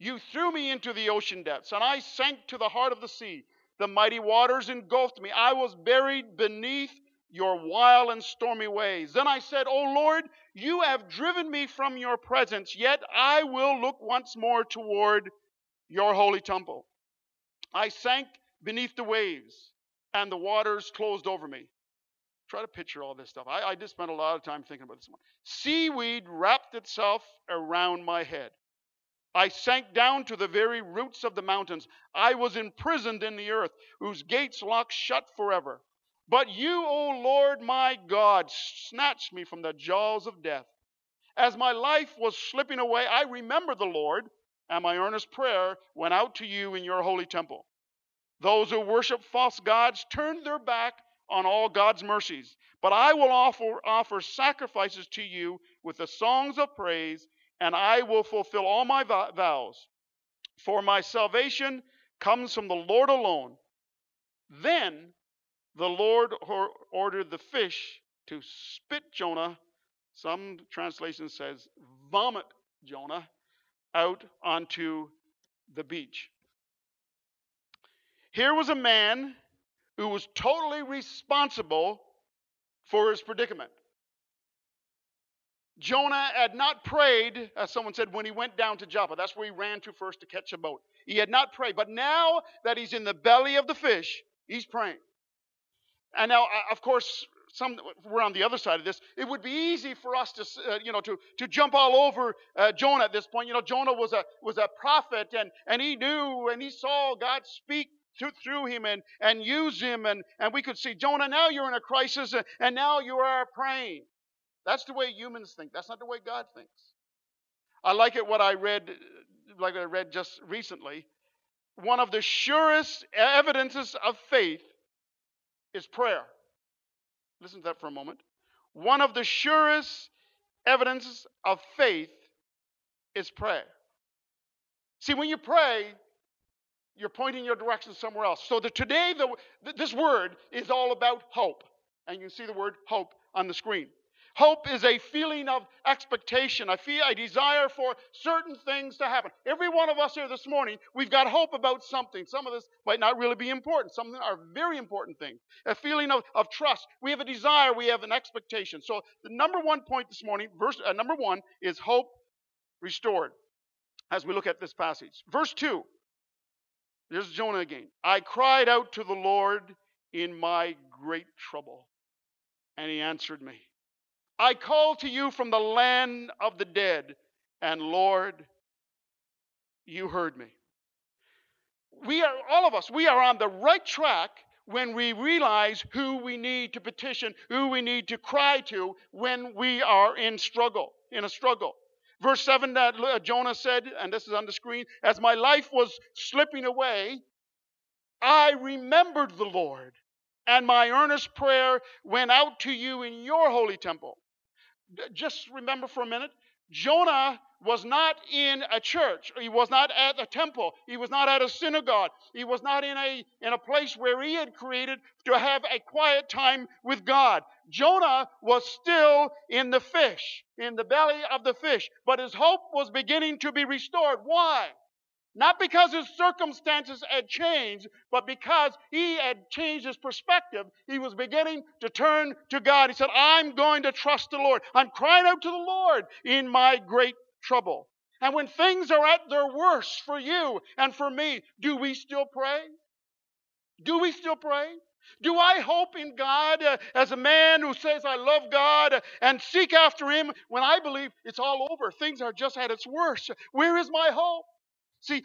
You 0.00 0.18
threw 0.18 0.50
me 0.50 0.72
into 0.72 0.92
the 0.92 1.10
ocean 1.10 1.44
depths, 1.44 1.70
and 1.70 1.84
I 1.84 2.00
sank 2.00 2.40
to 2.48 2.58
the 2.58 2.68
heart 2.68 2.90
of 2.90 3.00
the 3.00 3.06
sea. 3.06 3.44
The 3.78 3.86
mighty 3.86 4.18
waters 4.18 4.68
engulfed 4.68 5.20
me. 5.20 5.30
I 5.30 5.52
was 5.52 5.76
buried 5.76 6.36
beneath 6.36 6.90
your 7.30 7.68
wild 7.68 8.10
and 8.10 8.20
stormy 8.20 8.66
ways. 8.66 9.12
Then 9.12 9.28
I 9.28 9.38
said, 9.38 9.68
O 9.68 9.94
Lord, 9.94 10.24
you 10.54 10.80
have 10.80 11.08
driven 11.08 11.48
me 11.48 11.68
from 11.68 11.96
your 11.96 12.16
presence, 12.16 12.74
yet 12.74 13.00
I 13.14 13.44
will 13.44 13.80
look 13.80 14.02
once 14.02 14.36
more 14.36 14.64
toward 14.64 15.30
your 15.88 16.14
holy 16.14 16.40
temple. 16.40 16.84
I 17.74 17.88
sank 17.88 18.28
beneath 18.62 18.96
the 18.96 19.04
waves, 19.04 19.72
and 20.14 20.30
the 20.30 20.36
waters 20.36 20.90
closed 20.94 21.26
over 21.26 21.46
me. 21.46 21.66
Try 22.48 22.62
to 22.62 22.68
picture 22.68 23.02
all 23.02 23.14
this 23.14 23.30
stuff. 23.30 23.46
I, 23.48 23.62
I 23.62 23.74
just 23.74 23.92
spent 23.92 24.10
a 24.10 24.14
lot 24.14 24.36
of 24.36 24.42
time 24.42 24.62
thinking 24.62 24.84
about 24.84 24.98
this 24.98 25.08
one. 25.08 25.20
Seaweed 25.44 26.24
wrapped 26.28 26.74
itself 26.74 27.22
around 27.50 28.04
my 28.04 28.22
head. 28.22 28.50
I 29.34 29.48
sank 29.48 29.92
down 29.92 30.24
to 30.26 30.36
the 30.36 30.48
very 30.48 30.80
roots 30.80 31.22
of 31.22 31.34
the 31.34 31.42
mountains. 31.42 31.86
I 32.14 32.34
was 32.34 32.56
imprisoned 32.56 33.22
in 33.22 33.36
the 33.36 33.50
earth, 33.50 33.72
whose 34.00 34.22
gates 34.22 34.62
locked 34.62 34.92
shut 34.92 35.28
forever. 35.36 35.82
But 36.28 36.48
you, 36.48 36.84
O 36.86 37.20
Lord 37.22 37.60
my 37.60 37.98
God, 38.08 38.50
snatched 38.50 39.32
me 39.32 39.44
from 39.44 39.62
the 39.62 39.74
jaws 39.74 40.26
of 40.26 40.42
death. 40.42 40.64
As 41.36 41.56
my 41.56 41.72
life 41.72 42.14
was 42.18 42.36
slipping 42.36 42.78
away, 42.78 43.06
I 43.06 43.22
remembered 43.22 43.78
the 43.78 43.84
Lord, 43.84 44.30
and 44.68 44.82
my 44.82 44.96
earnest 44.96 45.30
prayer 45.30 45.76
went 45.94 46.14
out 46.14 46.36
to 46.36 46.46
you 46.46 46.74
in 46.74 46.84
your 46.84 47.02
holy 47.02 47.26
temple. 47.26 47.66
Those 48.40 48.70
who 48.70 48.80
worship 48.80 49.22
false 49.24 49.60
gods 49.60 50.04
turned 50.12 50.44
their 50.44 50.58
back 50.58 50.94
on 51.28 51.46
all 51.46 51.68
God's 51.68 52.02
mercies. 52.02 52.56
But 52.82 52.92
I 52.92 53.14
will 53.14 53.30
offer, 53.30 53.80
offer 53.84 54.20
sacrifices 54.20 55.06
to 55.08 55.22
you 55.22 55.60
with 55.82 55.96
the 55.96 56.06
songs 56.06 56.58
of 56.58 56.76
praise, 56.76 57.26
and 57.60 57.74
I 57.74 58.02
will 58.02 58.22
fulfill 58.22 58.66
all 58.66 58.84
my 58.84 59.04
vows. 59.04 59.86
For 60.58 60.82
my 60.82 61.00
salvation 61.00 61.82
comes 62.20 62.52
from 62.52 62.68
the 62.68 62.74
Lord 62.74 63.08
alone. 63.08 63.56
Then 64.62 65.12
the 65.76 65.88
Lord 65.88 66.32
ordered 66.92 67.30
the 67.30 67.38
fish 67.38 68.00
to 68.28 68.40
spit 68.42 69.04
Jonah. 69.12 69.58
Some 70.14 70.58
translation 70.70 71.28
says 71.28 71.68
vomit 72.10 72.46
Jonah 72.84 73.28
out 73.96 74.24
onto 74.44 75.08
the 75.74 75.82
beach. 75.82 76.30
Here 78.30 78.52
was 78.52 78.68
a 78.68 78.74
man 78.74 79.34
who 79.96 80.08
was 80.08 80.28
totally 80.34 80.82
responsible 80.82 82.02
for 82.84 83.10
his 83.10 83.22
predicament. 83.22 83.70
Jonah 85.78 86.28
had 86.34 86.54
not 86.54 86.84
prayed, 86.84 87.50
as 87.56 87.70
someone 87.70 87.94
said, 87.94 88.12
when 88.12 88.24
he 88.24 88.30
went 88.30 88.56
down 88.56 88.78
to 88.78 88.86
Joppa. 88.86 89.14
That's 89.16 89.34
where 89.36 89.46
he 89.46 89.50
ran 89.50 89.80
to 89.82 89.92
first 89.92 90.20
to 90.20 90.26
catch 90.26 90.52
a 90.52 90.58
boat. 90.58 90.82
He 91.06 91.16
had 91.16 91.28
not 91.28 91.54
prayed. 91.54 91.76
But 91.76 91.90
now 91.90 92.42
that 92.64 92.78
he's 92.78 92.92
in 92.92 93.04
the 93.04 93.14
belly 93.14 93.56
of 93.56 93.66
the 93.66 93.74
fish, 93.74 94.22
he's 94.46 94.66
praying. 94.66 94.96
And 96.16 96.30
now, 96.30 96.46
of 96.70 96.80
course, 96.80 97.26
some 97.56 97.76
we're 98.04 98.22
on 98.22 98.32
the 98.32 98.42
other 98.42 98.58
side 98.58 98.78
of 98.78 98.84
this. 98.84 99.00
It 99.16 99.28
would 99.28 99.42
be 99.42 99.72
easy 99.72 99.94
for 99.94 100.14
us 100.14 100.32
to, 100.32 100.42
uh, 100.70 100.78
you 100.82 100.92
know, 100.92 101.00
to, 101.00 101.18
to 101.38 101.48
jump 101.48 101.74
all 101.74 101.96
over 101.96 102.34
uh, 102.56 102.72
Jonah 102.72 103.04
at 103.04 103.12
this 103.12 103.26
point. 103.26 103.48
You 103.48 103.54
know, 103.54 103.62
Jonah 103.62 103.92
was 103.92 104.12
a 104.12 104.24
was 104.42 104.58
a 104.58 104.68
prophet, 104.78 105.34
and 105.36 105.50
and 105.66 105.80
he 105.80 105.96
knew 105.96 106.48
and 106.52 106.60
he 106.60 106.70
saw 106.70 107.14
God 107.14 107.42
speak 107.44 107.88
through, 108.18 108.30
through 108.42 108.66
him 108.66 108.84
and, 108.84 109.02
and 109.20 109.42
use 109.42 109.80
him. 109.80 110.06
And, 110.06 110.22
and 110.38 110.52
we 110.52 110.62
could 110.62 110.78
see, 110.78 110.94
Jonah, 110.94 111.28
now 111.28 111.48
you're 111.48 111.68
in 111.68 111.74
a 111.74 111.80
crisis 111.80 112.32
and, 112.32 112.44
and 112.60 112.74
now 112.74 113.00
you 113.00 113.16
are 113.16 113.46
praying. 113.54 114.04
That's 114.64 114.84
the 114.84 114.94
way 114.94 115.12
humans 115.12 115.54
think. 115.56 115.72
That's 115.72 115.88
not 115.88 115.98
the 115.98 116.06
way 116.06 116.18
God 116.24 116.46
thinks. 116.54 116.70
I 117.84 117.92
like 117.92 118.16
it 118.16 118.26
what 118.26 118.40
I 118.40 118.54
read, 118.54 118.90
like 119.58 119.74
I 119.74 119.84
read 119.84 120.10
just 120.10 120.40
recently. 120.48 121.06
One 121.76 122.00
of 122.00 122.10
the 122.10 122.22
surest 122.22 123.06
evidences 123.12 123.94
of 124.04 124.16
faith 124.30 124.62
is 125.74 125.86
prayer. 125.86 126.22
Listen 127.40 127.60
to 127.60 127.64
that 127.64 127.80
for 127.80 127.86
a 127.86 127.90
moment. 127.90 128.20
One 128.72 129.00
of 129.00 129.14
the 129.14 129.24
surest 129.24 130.10
evidences 130.66 131.26
of 131.44 131.60
faith 131.76 132.10
is 133.14 133.30
prayer. 133.30 133.64
See, 135.00 135.14
when 135.14 135.28
you 135.28 135.36
pray, 135.36 135.86
you're 136.96 137.08
pointing 137.08 137.44
your 137.44 137.56
direction 137.56 137.94
somewhere 137.94 138.24
else. 138.24 138.42
So 138.48 138.60
the, 138.60 138.70
today, 138.70 139.14
the, 139.16 139.72
this 139.76 139.92
word 139.92 140.36
is 140.50 140.70
all 140.70 140.92
about 140.92 141.22
hope. 141.30 141.62
And 142.08 142.20
you 142.20 142.28
see 142.28 142.46
the 142.46 142.52
word 142.52 142.74
hope 142.86 143.14
on 143.34 143.48
the 143.48 143.54
screen. 143.54 143.88
Hope 144.36 144.70
is 144.70 144.84
a 144.84 144.98
feeling 144.98 145.48
of 145.48 145.62
expectation, 145.86 146.68
a, 146.68 146.76
feel, 146.76 147.02
a 147.08 147.14
desire 147.14 147.70
for 147.70 147.94
certain 148.12 148.54
things 148.66 148.98
to 148.98 149.04
happen. 149.06 149.30
Every 149.46 149.70
one 149.70 149.88
of 149.88 149.98
us 149.98 150.14
here 150.14 150.28
this 150.28 150.46
morning, 150.46 150.76
we've 150.94 151.08
got 151.08 151.26
hope 151.26 151.54
about 151.54 151.82
something. 151.82 152.26
Some 152.26 152.46
of 152.46 152.52
this 152.52 152.68
might 152.84 153.00
not 153.00 153.16
really 153.16 153.34
be 153.34 153.48
important. 153.48 153.94
Some 153.94 154.14
are 154.14 154.38
very 154.52 154.76
important 154.76 155.18
things. 155.18 155.40
A 155.64 155.74
feeling 155.74 156.10
of, 156.10 156.22
of 156.34 156.50
trust. 156.50 156.86
We 157.00 157.10
have 157.12 157.20
a 157.20 157.24
desire, 157.24 157.72
we 157.72 157.86
have 157.86 158.02
an 158.02 158.12
expectation. 158.12 158.82
So 158.82 159.00
the 159.24 159.30
number 159.30 159.58
one 159.58 159.80
point 159.80 160.08
this 160.10 160.22
morning, 160.22 160.48
verse 160.58 160.78
uh, 160.86 160.92
number 160.92 161.14
one, 161.14 161.40
is 161.62 161.78
hope 161.78 162.08
restored 162.82 163.32
as 164.10 164.26
we 164.26 164.34
look 164.34 164.46
at 164.46 164.60
this 164.60 164.74
passage. 164.74 165.24
Verse 165.32 165.54
2 165.54 165.82
there's 167.10 167.30
Jonah 167.30 167.58
again. 167.58 167.86
I 168.02 168.20
cried 168.20 168.68
out 168.68 168.92
to 168.94 169.04
the 169.04 169.12
Lord 169.12 169.62
in 170.12 170.38
my 170.38 170.76
great 170.90 171.26
trouble, 171.36 171.86
and 172.76 172.90
he 172.90 173.00
answered 173.00 173.40
me. 173.40 173.60
I 174.38 174.54
call 174.54 174.96
to 174.96 175.08
you 175.08 175.30
from 175.30 175.50
the 175.50 175.58
land 175.58 176.30
of 176.40 176.58
the 176.58 176.64
dead, 176.64 177.16
and 177.62 177.80
Lord, 177.80 178.44
you 179.86 180.08
heard 180.08 180.36
me. 180.36 180.46
We 182.04 182.22
are, 182.22 182.34
all 182.50 182.66
of 182.66 182.74
us, 182.74 182.90
we 182.90 183.06
are 183.06 183.20
on 183.22 183.38
the 183.38 183.48
right 183.48 183.84
track 183.84 184.30
when 184.66 184.94
we 184.94 185.12
realize 185.12 185.84
who 185.92 186.16
we 186.16 186.36
need 186.36 186.72
to 186.74 186.80
petition, 186.80 187.34
who 187.48 187.68
we 187.68 187.80
need 187.80 188.08
to 188.08 188.18
cry 188.18 188.60
to 188.66 188.96
when 189.12 189.54
we 189.54 189.80
are 189.82 190.16
in 190.16 190.36
struggle, 190.36 190.92
in 191.12 191.24
a 191.24 191.28
struggle. 191.28 191.74
Verse 192.20 192.40
7 192.42 192.74
that 192.74 192.98
uh, 192.98 193.18
Jonah 193.20 193.54
said, 193.54 193.90
and 194.00 194.12
this 194.12 194.26
is 194.26 194.34
on 194.34 194.44
the 194.44 194.52
screen, 194.52 194.84
as 195.02 195.20
my 195.20 195.34
life 195.34 195.70
was 195.72 195.98
slipping 196.14 196.64
away, 196.64 197.20
I 198.20 198.52
remembered 198.52 199.36
the 199.36 199.44
Lord, 199.44 199.94
and 200.46 200.66
my 200.66 200.90
earnest 200.90 201.34
prayer 201.34 201.80
went 202.04 202.30
out 202.30 202.60
to 202.60 202.72
you 202.72 203.02
in 203.02 203.22
your 203.22 203.50
holy 203.50 203.76
temple. 203.76 204.18
Just 205.12 205.48
remember 205.50 205.86
for 205.86 206.02
a 206.02 206.06
minute, 206.06 206.30
Jonah 206.70 207.40
was 207.64 207.84
not 207.84 208.16
in 208.32 208.62
a 208.70 208.80
church. 208.80 209.32
He 209.40 209.48
was 209.48 209.70
not 209.70 209.90
at 209.90 210.20
a 210.20 210.26
temple. 210.26 210.72
He 210.86 210.96
was 210.96 211.10
not 211.10 211.28
at 211.28 211.42
a 211.42 211.48
synagogue. 211.48 212.10
He 212.34 212.44
was 212.44 212.62
not 212.62 212.84
in 212.84 212.96
a, 212.96 213.24
in 213.40 213.52
a 213.52 213.58
place 213.58 213.96
where 213.96 214.22
he 214.22 214.34
had 214.34 214.54
created 214.54 214.98
to 215.24 215.38
have 215.38 215.62
a 215.64 215.78
quiet 215.80 216.28
time 216.28 216.68
with 216.84 217.04
God. 217.04 217.42
Jonah 217.70 218.28
was 218.42 218.64
still 218.64 219.30
in 219.48 219.70
the 219.70 219.80
fish, 219.80 220.44
in 220.58 220.76
the 220.76 220.84
belly 220.84 221.20
of 221.30 221.44
the 221.44 221.54
fish, 221.54 221.90
but 222.04 222.18
his 222.18 222.34
hope 222.34 222.60
was 222.72 222.90
beginning 222.90 223.38
to 223.38 223.52
be 223.52 223.64
restored. 223.64 224.20
Why? 224.24 224.68
Not 225.36 225.60
because 225.60 225.92
his 225.92 226.08
circumstances 226.16 227.04
had 227.10 227.28
changed, 227.28 227.88
but 228.10 228.26
because 228.26 228.72
he 228.90 229.16
had 229.16 229.50
changed 229.50 229.86
his 229.86 229.98
perspective. 229.98 230.66
He 230.88 230.98
was 230.98 231.14
beginning 231.14 231.62
to 231.82 231.90
turn 231.90 232.34
to 232.50 232.60
God. 232.60 232.90
He 232.90 232.96
said, 232.96 233.10
I'm 233.14 233.54
going 233.54 233.84
to 233.84 233.92
trust 233.92 234.30
the 234.30 234.38
Lord. 234.38 234.62
I'm 234.74 234.90
crying 234.90 235.26
out 235.26 235.42
to 235.42 235.50
the 235.50 235.56
Lord 235.56 236.06
in 236.24 236.48
my 236.48 236.78
great 236.86 237.14
trouble. 237.42 237.88
And 238.22 238.34
when 238.34 238.48
things 238.48 238.90
are 238.90 239.06
at 239.06 239.20
their 239.30 239.46
worst 239.46 240.02
for 240.06 240.18
you 240.18 240.60
and 240.78 240.94
for 240.94 241.10
me, 241.10 241.42
do 241.60 241.76
we 241.76 241.94
still 241.94 242.26
pray? 242.26 242.60
Do 243.84 244.00
we 244.00 244.12
still 244.12 244.36
pray? 244.36 244.68
Do 245.22 245.36
I 245.38 245.60
hope 245.60 245.96
in 245.96 246.16
God 246.16 246.62
uh, 246.62 246.78
as 246.94 247.12
a 247.12 247.16
man 247.16 247.62
who 247.62 247.74
says, 247.74 248.04
I 248.04 248.16
love 248.16 248.44
God 248.50 248.94
uh, 248.94 249.00
and 249.22 249.40
seek 249.40 249.72
after 249.74 250.10
Him 250.10 250.32
when 250.48 250.62
I 250.62 250.80
believe 250.80 251.10
it's 251.24 251.38
all 251.38 251.68
over? 251.70 251.92
Things 251.92 252.20
are 252.20 252.32
just 252.32 252.56
at 252.56 252.70
its 252.72 252.86
worst. 252.86 253.30
Where 253.52 253.78
is 253.78 253.90
my 253.90 254.10
hope? 254.12 254.46
See, 255.06 255.22